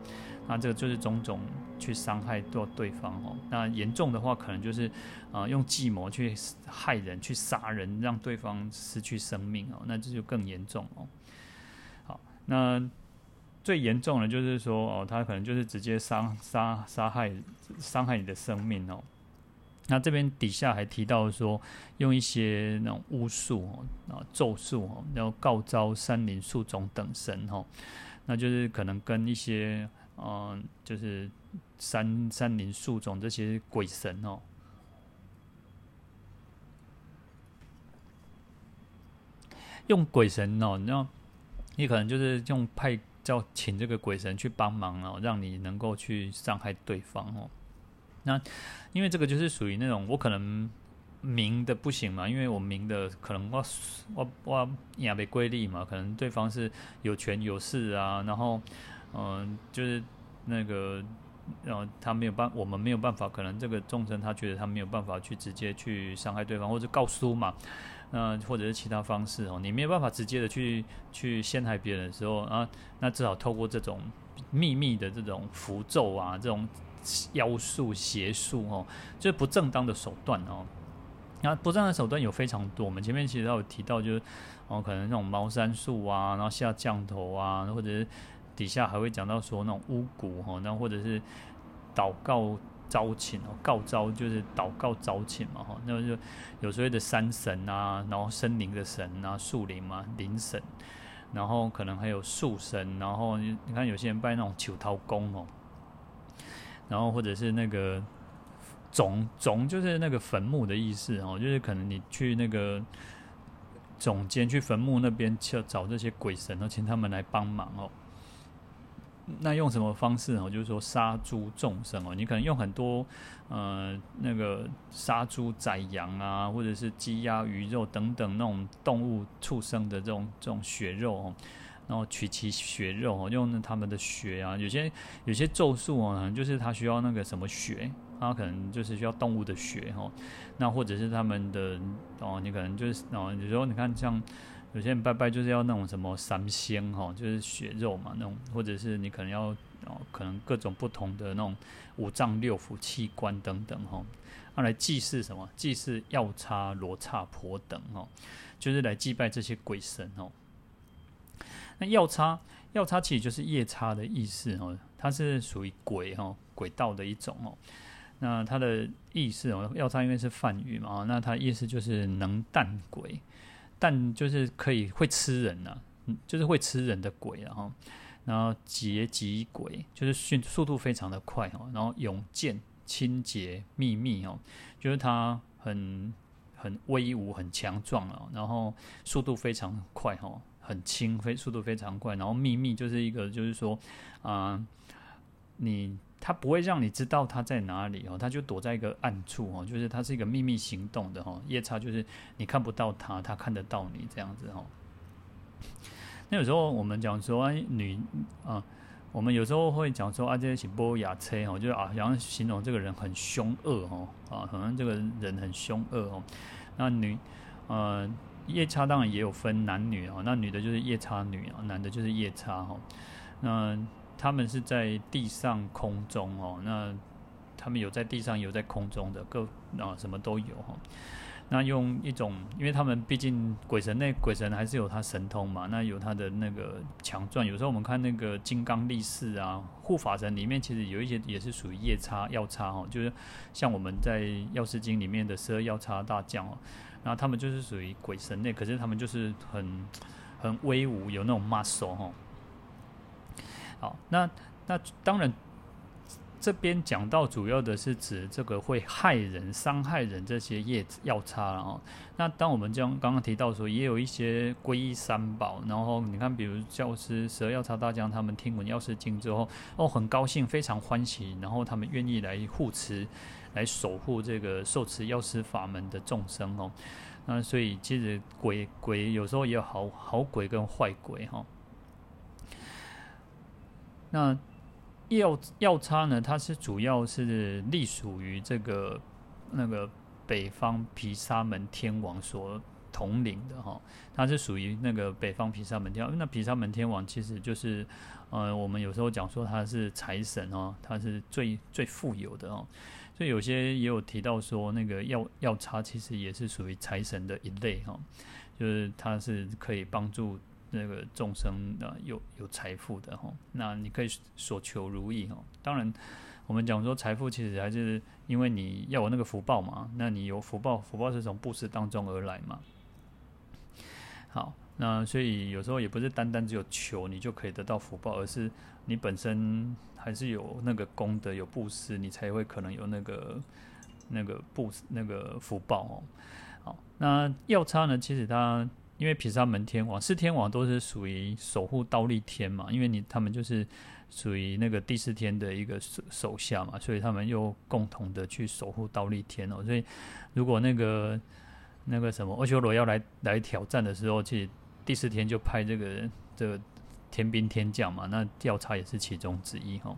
[0.47, 1.39] 那这个就是种种
[1.77, 3.35] 去伤害到对方哦。
[3.49, 4.89] 那严重的话，可能就是
[5.31, 6.33] 啊、用计谋去
[6.65, 9.81] 害人，去杀人，让对方失去生命哦。
[9.85, 11.05] 那这就更严重哦。
[12.05, 12.81] 好那
[13.63, 17.31] 最严重的，就是说哦，他可能就是直接伤杀杀害
[17.77, 19.03] 伤害你的生命哦。
[19.89, 21.61] 那这边底下还提到说，
[21.97, 23.69] 用一些那种巫术
[24.07, 27.65] 哦，啊咒术哦，然后告召山林树种等神哦，
[28.25, 29.87] 那就是可能跟一些
[30.17, 31.29] 嗯，就是
[31.77, 34.41] 山山林树种这些鬼神哦，
[39.87, 41.07] 用鬼神哦，你知道。
[41.79, 47.47] 你可能就是用派叫请这个鬼神去帮忙哦，让你能够去伤害对方哦。
[48.23, 48.41] 那
[48.93, 50.67] 因为这个就是属于那种我可能
[51.21, 53.63] 明的不行嘛，因为我明的可能我
[54.15, 56.71] 我我也没规律嘛，可能对方是
[57.03, 58.59] 有权有势啊，然后
[59.17, 60.01] 嗯、就是
[60.45, 61.03] 那个
[61.63, 67.53] 然呃他没有办，我们没有办法，可能这个众生他觉得他没有办法去直接去伤害对方，或者告诉嘛。
[68.09, 72.65] 那或者是其他方式哦，你没有办法直接的去去陷害别人的时候啊，
[73.01, 73.99] 那至少透过这种
[74.49, 76.65] 秘密的这种符咒啊，这种
[77.33, 78.85] 妖术邪术哦，
[79.19, 80.65] 就是不正当的手段哦。
[81.41, 84.21] 那不正当的手段有非常多，我们前面其实都有提到，就是
[84.69, 88.07] 哦，可能那种茅山术啊，然后下降头啊，或者是
[88.57, 91.21] 底下还会讲到说那种巫蛊哈，那或者是
[91.95, 92.57] 祷告。
[92.89, 96.17] 招请哦，告招就是祷告招请嘛哈，那就
[96.61, 100.63] 有所谓的山神啊，然后森林的神啊，树林嘛，林神，
[101.33, 105.45] 然后可能还有树神，然后你看有些人拜那种求桃公哦，
[106.87, 108.01] 然后或者是那个
[108.89, 112.81] 总总就是那个坟墓的意思哦，就是可能你去那个
[113.99, 117.91] 总监去坟墓那边去找这些鬼神，然后请他们来帮忙哦。
[119.39, 120.49] 那用什么方式哦？
[120.49, 123.05] 就是说杀猪众生哦，你可能用很多
[123.49, 131.35] 呃那个杀猪宰羊啊，或者是鸡鸭鱼肉等等那种动物畜生的这种这种血肉哦，
[131.87, 134.91] 然后取其血肉哦，用他们的血啊，有些
[135.25, 140.09] 有些咒术哦，可能就是他需要那个什么血，他可能就是需要动物的血哦，
[140.57, 141.77] 那或者是他们的
[142.21, 144.21] 哦，你可能就是哦，有时候你看像。
[144.77, 149.45] 有些人拜拜就是要那种什么三鲜哈，就是血肉嘛那种，或者是你可能要
[149.85, 151.55] 哦，可能各种不同的那种
[151.95, 154.05] 五脏六腑器官等等哈，
[154.53, 155.49] 啊来祭祀什么？
[155.55, 158.07] 祭祀药叉、罗刹婆等哈，
[158.59, 160.31] 就是来祭拜这些鬼神哦。
[161.79, 162.39] 那药叉，
[162.73, 167.57] 药叉其实就是夜叉的意思哦，它是属于鬼哈，鬼道的一种哦。
[168.19, 173.19] 那它的意思哦，药叉因为是梵语嘛，那它意思就是能啖鬼。
[173.79, 175.81] 但就是可以会吃人呐、啊，
[176.25, 177.71] 就是会吃人的鬼，然后，
[178.25, 184.39] 然后劫吉鬼，就是迅速度非常的快哦，然后勇健、清洁、秘密哦，
[184.79, 186.13] 就是它很
[186.55, 188.73] 很威武、很强壮哦，然后
[189.03, 193.77] 速度非常快哦，很轻，非速度非常快，然后秘密就是一个就是说
[194.21, 194.65] 啊、
[195.57, 195.97] 你。
[196.19, 201.39] 他不会让你知道他在哪里哦，他就躲在一个暗处哦，就是他是一个秘密行动的哈。
[201.47, 202.05] 夜叉就是
[202.37, 204.65] 你看不到他，他看得到你这样子哈。
[206.29, 207.99] 那有时候我们讲说啊，女
[208.45, 208.61] 啊，
[209.11, 216.23] 我们有时候会讲说啊，这些波雅车哦，就是啊，然后形容这个人很凶恶哦，啊，可能这个人很凶恶哦。
[216.75, 217.17] 那女
[217.67, 218.09] 呃，
[218.47, 222.77] 夜叉当然也有分男女哦，那女的就是夜叉女啊，男的就是夜叉哈。
[223.39, 223.77] 那
[224.17, 226.93] 他们是在地上空中哦，那
[227.55, 229.47] 他们有在地上有在空中的各
[229.77, 230.75] 啊什么都有哈。
[231.49, 237.45] 那用一种，因为他们毕竟鬼神那鬼神还是有他神通嘛，那有他的那个强壮。
[237.45, 243.09] 有时候我们看那个金刚力士啊，护法神里面其实有一些也是属于夜叉药叉哈，就是
[243.53, 246.57] 像我们在药师经里面的十二药叉大将哦，
[247.05, 249.85] 那他们就是属于鬼神类，可是他们就是很
[250.41, 252.11] 很威武，有那种 muscle 哈。
[253.79, 254.29] 好，那
[254.65, 255.31] 那当然，
[256.39, 261.81] 这边讲到主要的是指这个会害人、伤害人这些业药叉了哦。
[262.15, 273.07] 那当我们将刚刚提到说，也有一些皈依三宝，然后你看，比如教师十二药叉大将他们听闻药师经之后，哦，很高兴，非常欢喜，然后他们愿意来护持、
[273.53, 276.71] 来守护这个受持药师法门的众生哦。
[277.25, 281.45] 那所以其实鬼鬼有时候也有好好鬼跟坏鬼哈。
[284.09, 284.37] 那
[285.09, 286.19] 药药叉呢？
[286.19, 288.99] 它是主要是隶属于这个
[289.51, 289.89] 那个
[290.25, 293.79] 北方毗沙门天王所统领的哈。
[294.15, 296.17] 它是属于那个北方毗沙门天王。
[296.17, 297.85] 那毗沙门天王其实就是
[298.29, 302.65] 呃，我们有时候讲说他是财神哦，他是最最富有的哦。
[303.13, 307.99] 所以有些也有提到说，那个药药叉其实也是属于财神的一类哈，
[308.59, 310.39] 就是它是可以帮助。
[310.69, 315.37] 那个众生的有有财富的哈，那你可以所求如意哈。
[315.61, 315.93] 当然，
[316.45, 319.89] 我们讲说财富其实还是因为你要有那个福报嘛。
[319.95, 322.59] 那你有福报，福报是从布施当中而来嘛。
[324.29, 328.51] 好，那所以有时候也不是单单只有求你就可以得到福报，而是
[328.85, 333.41] 你本身还是有那个功德，有布施，你才会可能有那个
[334.09, 336.03] 那个布那个福报哦。
[336.63, 337.97] 好，那药叉呢？
[337.97, 338.69] 其实它。
[338.97, 343.65] 因为毗沙门天王、四天王都是属于守护忉利天嘛，因为你他们就是
[344.09, 349.63] 属于那个第四天的一个手手下嘛，所以他们又共同的去守护忉利天哦。
[349.63, 349.85] 所以
[350.33, 351.19] 如果那个
[351.85, 354.49] 那个什么阿修罗要来来挑战的时候，其实
[354.83, 356.59] 第四天就派这个这个
[357.11, 359.95] 天兵天将嘛，那调查也是其中之一哈。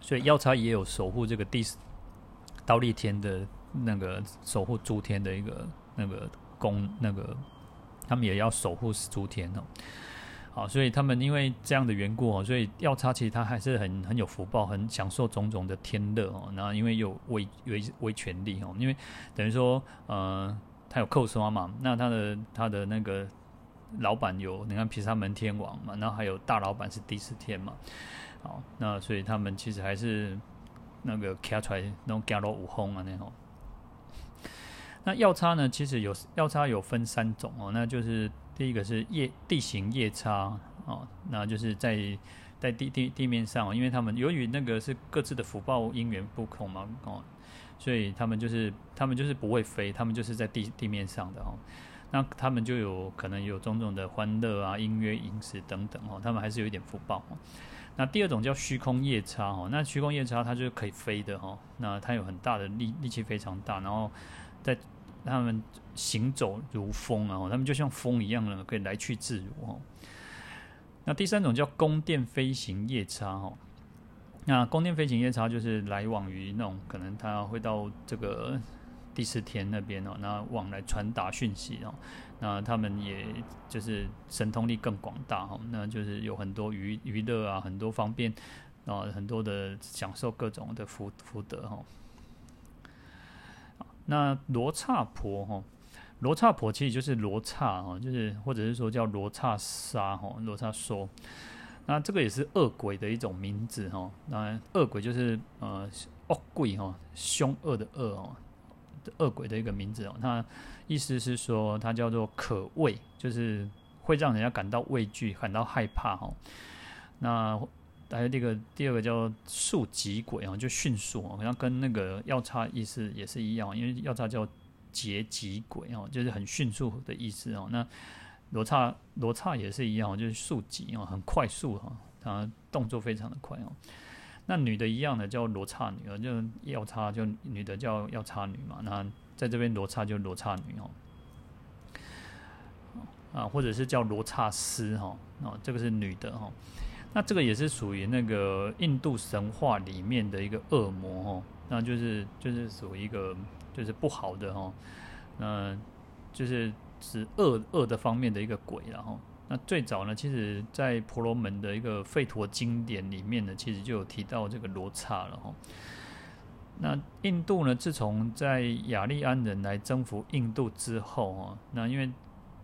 [0.00, 1.76] 所以药叉也有守护这个第四
[2.66, 3.46] 忉利天的
[3.84, 5.68] 那个守护诸天的一个。
[5.96, 6.28] 那个
[6.58, 7.36] 宫，那个
[8.06, 9.62] 他们也要守护诸天哦。
[10.52, 16.52] 好，所以他们因为这样的缘故哦，所以药叉其实他还是很很有福报，很享受种种的天乐哦。
[16.56, 18.96] 然后因为有威威威权力哦，因为
[19.34, 23.26] 等于说呃，他有扣刷嘛，那他的他的那个
[24.00, 27.72] 老板有你看毗沙门天王嘛，然后还有大老板是第四天嘛。
[28.42, 30.36] 好，那所以他们其实还是
[31.02, 33.30] 那个卡出来那种伽罗五轰啊那种。
[35.04, 35.68] 那药叉呢？
[35.68, 42.18] 其实有药叉有分三种哦，那就是第一个是夜地形夜叉哦，那就是在
[42.58, 47.22] 在地地地面上，因为他们由于那个是各自的福报因缘不同嘛，哦，
[47.78, 51.54] 所以他们就是他们就是不会飞，他们就是在地地面上的哦。
[52.12, 57.38] 那他们就有可能有种种的欢乐啊、音乐、饮食等等哦，他们还是有一点福报哦。
[57.96, 64.10] 那第二种叫虚空夜叉哦，那虚空夜叉它就是可以飞的哦，那它有很大的力力气非常大，然后
[64.62, 64.76] 在
[65.24, 65.62] 他们
[65.94, 69.80] 行走如风啊，他们就像风一样的可以来去自如哦。
[71.04, 73.52] 那第三种叫宫殿飞行夜叉哈，
[74.44, 78.60] 那宫殿飞行夜叉就是来往于那种可能他会到这个
[79.14, 81.94] 第四天那边哦，那往来传达讯息哦，
[82.38, 83.26] 那他们也
[83.68, 88.32] 就是神通力更广大哈，那就是有很多娱娱乐啊，很多方便
[88.86, 91.78] 啊，很多的享受各种的福福德哈。
[94.10, 95.62] 那罗刹婆哈。
[96.18, 101.08] 罗刹婆其实就是罗刹哈，就是或者是说叫罗刹沙哈，罗刹说，
[101.86, 104.10] 那这个也是恶鬼的一种名字哈。
[104.26, 105.88] 那恶鬼就是呃
[106.28, 108.36] 恶鬼哈，凶恶的恶哦，
[109.16, 110.14] 恶鬼的一个名字哦。
[110.20, 110.44] 那
[110.86, 113.66] 意思是说它叫做可畏，就是
[114.02, 116.30] 会让人家感到畏惧、感到害怕哈。
[117.18, 117.58] 那
[118.10, 124.46] 还有这个第二个叫速疾鬼啊，就迅速，好像跟那个药叉意思也是一样，因为药叉叫。
[124.92, 127.68] 捷疾鬼哦，就是很迅速的意思哦。
[127.70, 127.86] 那
[128.50, 133.70] 罗刹罗刹也是一样，就是速疾哦，很快速哈，它动作非常的快哦。
[134.46, 138.80] 那女的一样的叫罗刹女啊，就药叉就女的叫药叉女嘛。
[138.82, 139.06] 那
[139.36, 140.90] 在这边罗刹就罗刹女哦，
[143.32, 146.50] 啊，或者是叫罗刹师哈，哦，这个是女的哈。
[147.12, 153.36] 那这个也是属于那个印度神话里面的一个恶魔哦，那就是就是属于一个。
[153.72, 154.72] 就是不好的哈，
[155.38, 155.78] 那
[156.32, 165.54] 就是指恶恶的方面的一个鬼然后，那最早呢，其实在婆罗门的一个吠陀经典里面呢，其实就有提到这个罗刹了哈。
[166.80, 172.10] 那印度呢，自从在雅利安人来征服印度之后啊，那因为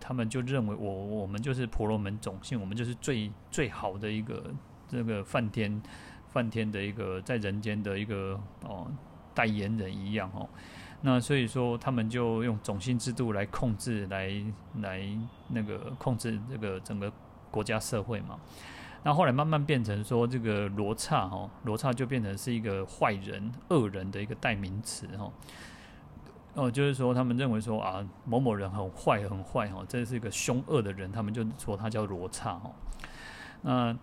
[0.07, 4.55] 他们就认为我我们就是婆罗门种姓，我们就是最最好的一个
[4.87, 5.83] 这个梵天
[6.29, 8.87] 梵天的一个在人间的一个哦
[9.35, 10.49] 代言人一样哦。
[11.01, 14.31] 那所以说，他们就用种姓制度来控制，来
[14.81, 15.03] 来
[15.49, 17.13] 那个控制这个整个
[17.51, 18.39] 国家社会嘛。
[19.03, 25.33] 那后来慢慢变成说，这个罗刹哦，罗刹就变成是一个坏人、恶人的一个代名词哦。
[26.57, 32.73] 哦，就是说他们认为说啊，某某人很坏、很坏哦，这是一个凶恶的人，他们就说他叫罗刹哦。
[33.63, 33.97] 那。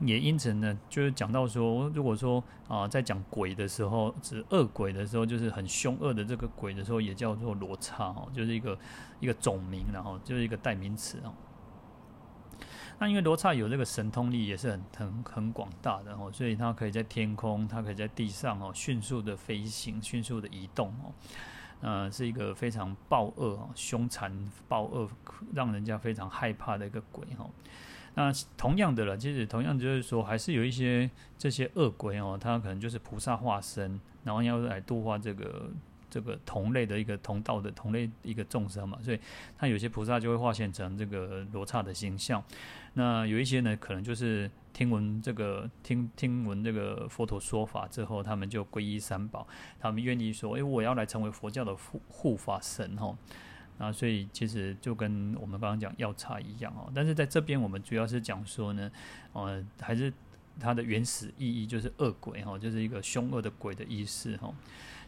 [0.00, 8.76] 也因此呢，就是讲到说，如果说啊、在讲鬼的时候，指恶鬼的时候，就是很凶恶的这个鬼的时候，也叫做罗刹哦，就是一个
[9.20, 11.32] 一个总名，然后就是一个代名词哦。
[12.98, 21.14] 那因为罗刹有这个神通力，也是很很很广大的哦，所以它可以在天空，它可以在地上哦，迅速的飞行，迅速的移动哦。
[21.80, 24.32] 呃，是一个非常暴恶、凶残、
[24.68, 25.08] 暴恶，
[25.54, 27.48] 让人家非常害怕的一个鬼哈。
[28.14, 35.70] 那同样的了，其实同样就是说，还是有一些这些恶鬼哦，他可能就是菩萨化身，然后要来度化这个
[36.08, 39.18] 这个同类的一个同道的同类一个众生嘛，所以
[39.58, 42.42] 他有些菩萨就会化现成这个罗刹的形象。
[42.94, 49.46] 那有一些呢，可能就是听闻这个听听闻这个佛陀说法之后，他们就皈依三宝，
[49.78, 53.16] 他们愿意说，哎，我要来成为佛教的护护法神哦。
[53.76, 58.88] 啊，所以其实就跟我们刚刚讲药叉一样哦，但是在这边我们主要是讲说呢，
[59.32, 60.12] 呃，还是
[60.60, 64.54] 它的原始意义就是恶鬼哈，就是一个凶恶的鬼的意思哈，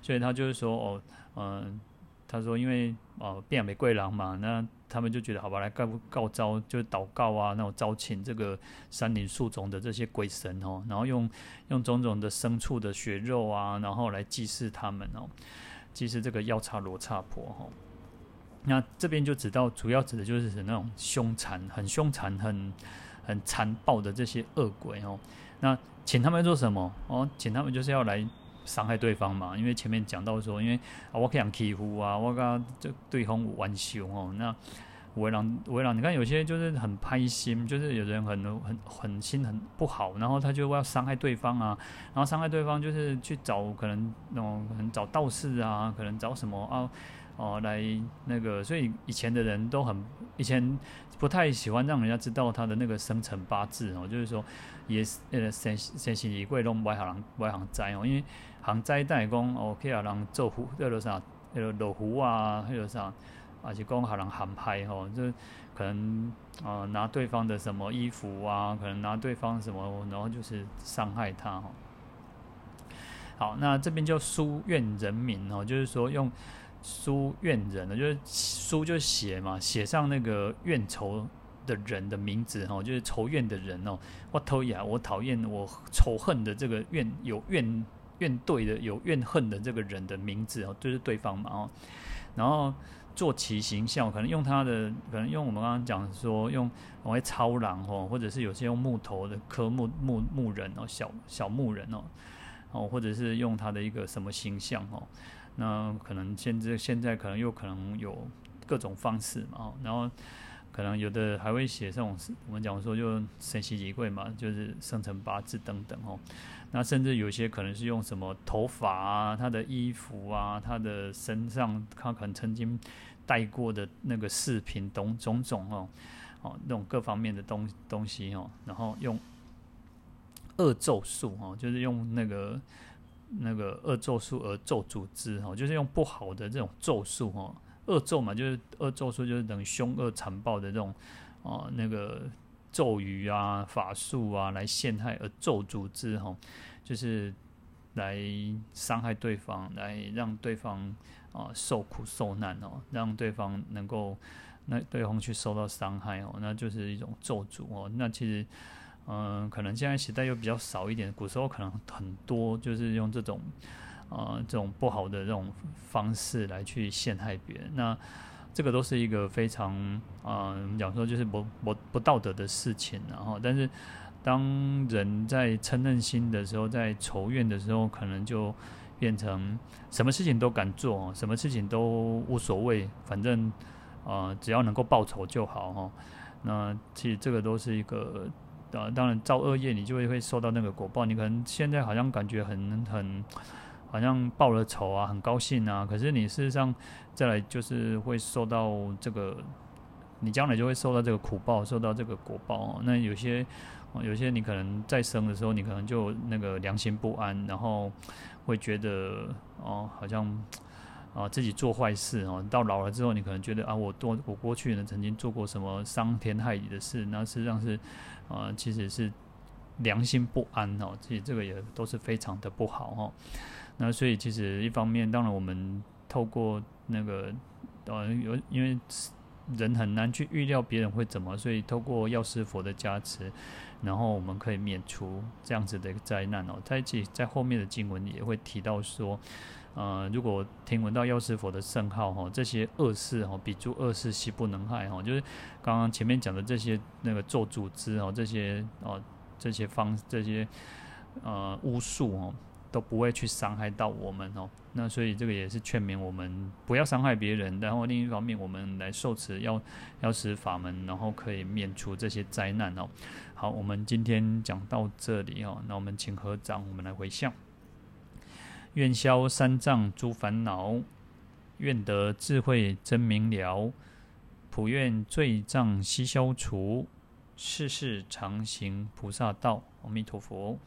[0.02, 1.02] 所以他就是说哦，
[1.36, 1.80] 嗯、呃，
[2.26, 8.58] 他说因为哦变玫瑰狼嘛，那他们就觉得好吧，来告告招，就祷告啊，那种招请这个
[8.90, 11.28] 山林树种的这些鬼神哦，然后用
[11.68, 15.28] 用种种的牲畜的血肉啊，然后来祭祀他们哦，
[15.92, 17.66] 祭祀这个药叉罗刹婆哈。
[18.64, 22.72] 那这边就指到，主要指的就是那种凶残、很凶残、很
[23.24, 25.18] 很残暴的这些恶鬼哦。
[25.60, 26.92] 那请他们做什么？
[27.06, 28.26] 哦，请他们就是要来
[28.66, 29.56] 伤害对方嘛。
[29.56, 30.74] 因为前面讲到说，因为
[31.12, 34.34] 啊，我可以欺负啊，我跟这对方玩熊哦。
[34.36, 34.54] 那
[35.16, 41.76] 为让为让你看有些就是很拍心，就是有人很很狠心很不好，然后他就要伤害对方啊，
[42.14, 46.88] 然后伤害对方就是去找可能那种可能找道士啊，可能找什么啊。
[47.38, 47.82] 哦，来
[48.24, 50.02] 那个，所以以前的人都很
[50.38, 50.78] 以前
[51.18, 54.42] 不太喜欢让人家知道他的那个生辰八字哦，就是说
[54.86, 58.24] 也是呃生生辰年月拢外行外行灾哦，因为
[58.62, 61.20] 行灾代工哦，可以让人做符，叫做啥，
[61.54, 63.12] 叫做落符啊，叫做啥，
[63.62, 65.32] 而且公好人喊拍吼，就
[65.74, 66.32] 可能、
[66.64, 71.70] 呃、拿对方的什么衣服啊，可能拿对方什么，然后就是伤害他哈。
[73.38, 76.30] 好，那这边叫书怨人名哦，就是说用
[76.80, 81.26] 书怨人呢，就是书就写嘛，写上那个怨仇
[81.66, 83.98] 的人的名字哦，就是仇怨的人哦，
[84.30, 87.84] 我讨厌，我讨厌，我仇恨的这个怨有怨
[88.18, 91.70] 怨对的有怨恨的这个人的名字哦，就是对方嘛哦，
[92.36, 92.72] 然后。
[93.16, 96.70] 做其形象，可能用他的，可能用我们刚刚讲说用，
[97.02, 102.04] 我会超狼哦，或者是有些用木头的刻木木木人哦，小小木人哦，
[102.72, 105.02] 哦，或者是用他的一个什么形象哦，
[105.56, 108.28] 那可能现在现在可能又可能有
[108.66, 110.10] 各种方式嘛哦，然后
[110.70, 112.14] 可能有的还会写这种
[112.46, 116.18] 我们讲说就生辰吉贵嘛，就是生辰八字等等哦。
[116.72, 122.78] 那甚至有些可能是用什么头发啊，他的衣服啊，他的身上，他可能曾经
[123.24, 125.88] 戴过的那个饰品，种种种哦，
[126.42, 129.18] 哦，那种各方面的东东西哦，然后用
[130.56, 132.60] 恶咒术哦，就是用那个
[133.30, 137.54] 那个恶咒术而咒诅之哦，就是用不好的这种咒术哦，
[137.86, 140.94] 恶咒嘛，就是恶咒术，就是等于凶恶残暴的这种
[141.42, 142.22] 哦那个。
[142.76, 146.36] 咒语啊、法术啊，来陷害而咒诅之吼，
[146.84, 147.32] 就是
[147.94, 148.18] 来
[148.74, 150.94] 伤害对方，来让对方
[151.32, 154.14] 啊、受苦受难哦，让对方能够
[154.66, 157.90] 那对方去受到伤害哦，那就是一种咒诅哦。
[157.94, 158.44] 那其实
[159.08, 163.40] 嗯、可能现在时代又比较少一点，古时候可能很多，就是用这种
[164.10, 165.50] 啊、呃、这种不好的这种
[165.90, 167.70] 方式来去陷害别人。
[167.74, 167.96] 那
[168.56, 173.68] 这个都是一个非常啊，讲、说就是不不不道德的事情，然后，但是
[174.22, 174.40] 当
[174.88, 178.54] 人在嗔恨心的时候，在仇怨的时候，可能就
[178.98, 179.58] 变成
[179.90, 183.52] 什么事情都敢做，什么事情都无所谓，反正
[184.06, 185.90] 啊、只要能够报仇就好哈。
[186.42, 188.26] 那其实这个都是一个
[188.72, 191.04] 啊，当然造恶业，你就会会受到那个果报。
[191.04, 193.22] 你可能现在好像感觉很很。
[193.96, 195.86] 好像报了仇啊，很高兴啊。
[195.88, 196.74] 可是你事实上
[197.14, 198.70] 再来就是会受到
[199.00, 199.34] 这个，
[200.20, 202.80] 你将来就会受到这个苦报，受到这个果报哦。
[202.84, 203.46] 那有些，
[204.02, 207.90] 有些你可能再生的时候，你可能就那个良心不安，然后
[208.44, 209.30] 会觉得
[209.64, 210.26] 哦，好像
[211.14, 212.44] 啊自己做坏事哦。
[212.50, 217.80] 到老了之后，你可能觉得啊，我多我过去呢曾经做过什么伤天害理的事，那实际上是
[218.28, 219.10] 啊，其实是
[219.78, 220.92] 良心不安哦。
[221.00, 223.12] 其实这个也都是非常的不好哦。
[223.78, 227.32] 那所以其实一方面，当然我们透过那个
[227.86, 228.78] 呃有，因为
[229.56, 233.30] 人很难去预料别人会怎么，所以透过药师佛的加持，
[233.82, 236.58] 然后我们可以免除这样子的一个灾难哦。
[236.64, 239.20] 在其在后面的经文也会提到说，
[239.74, 245.22] 呃，如果听闻到药师佛的圣号哈，这些恶事哈，比诸恶事悉不能害哈，就是
[245.62, 249.00] 刚刚前面讲的这些那个咒诅之哦，这些哦
[249.38, 250.48] 这些方这些
[251.22, 252.34] 呃巫术哦。
[252.76, 257.58] 都不会去伤害到我们哦，那所以这个也是劝勉我们不要伤害别人。
[257.58, 259.58] 然后另一方面，我们来受持药
[260.02, 262.86] 药师法门，然后可以免除这些灾难哦。
[263.32, 267.32] 好，我们今天讲到这里哦，那我们请合掌，我们来回向：
[268.74, 270.74] 愿消三障诸烦恼，
[271.56, 273.72] 愿得智慧真明了，
[274.50, 276.86] 普愿罪障悉消除，
[277.38, 279.62] 世世常行菩萨道。
[279.82, 280.58] 阿弥陀佛。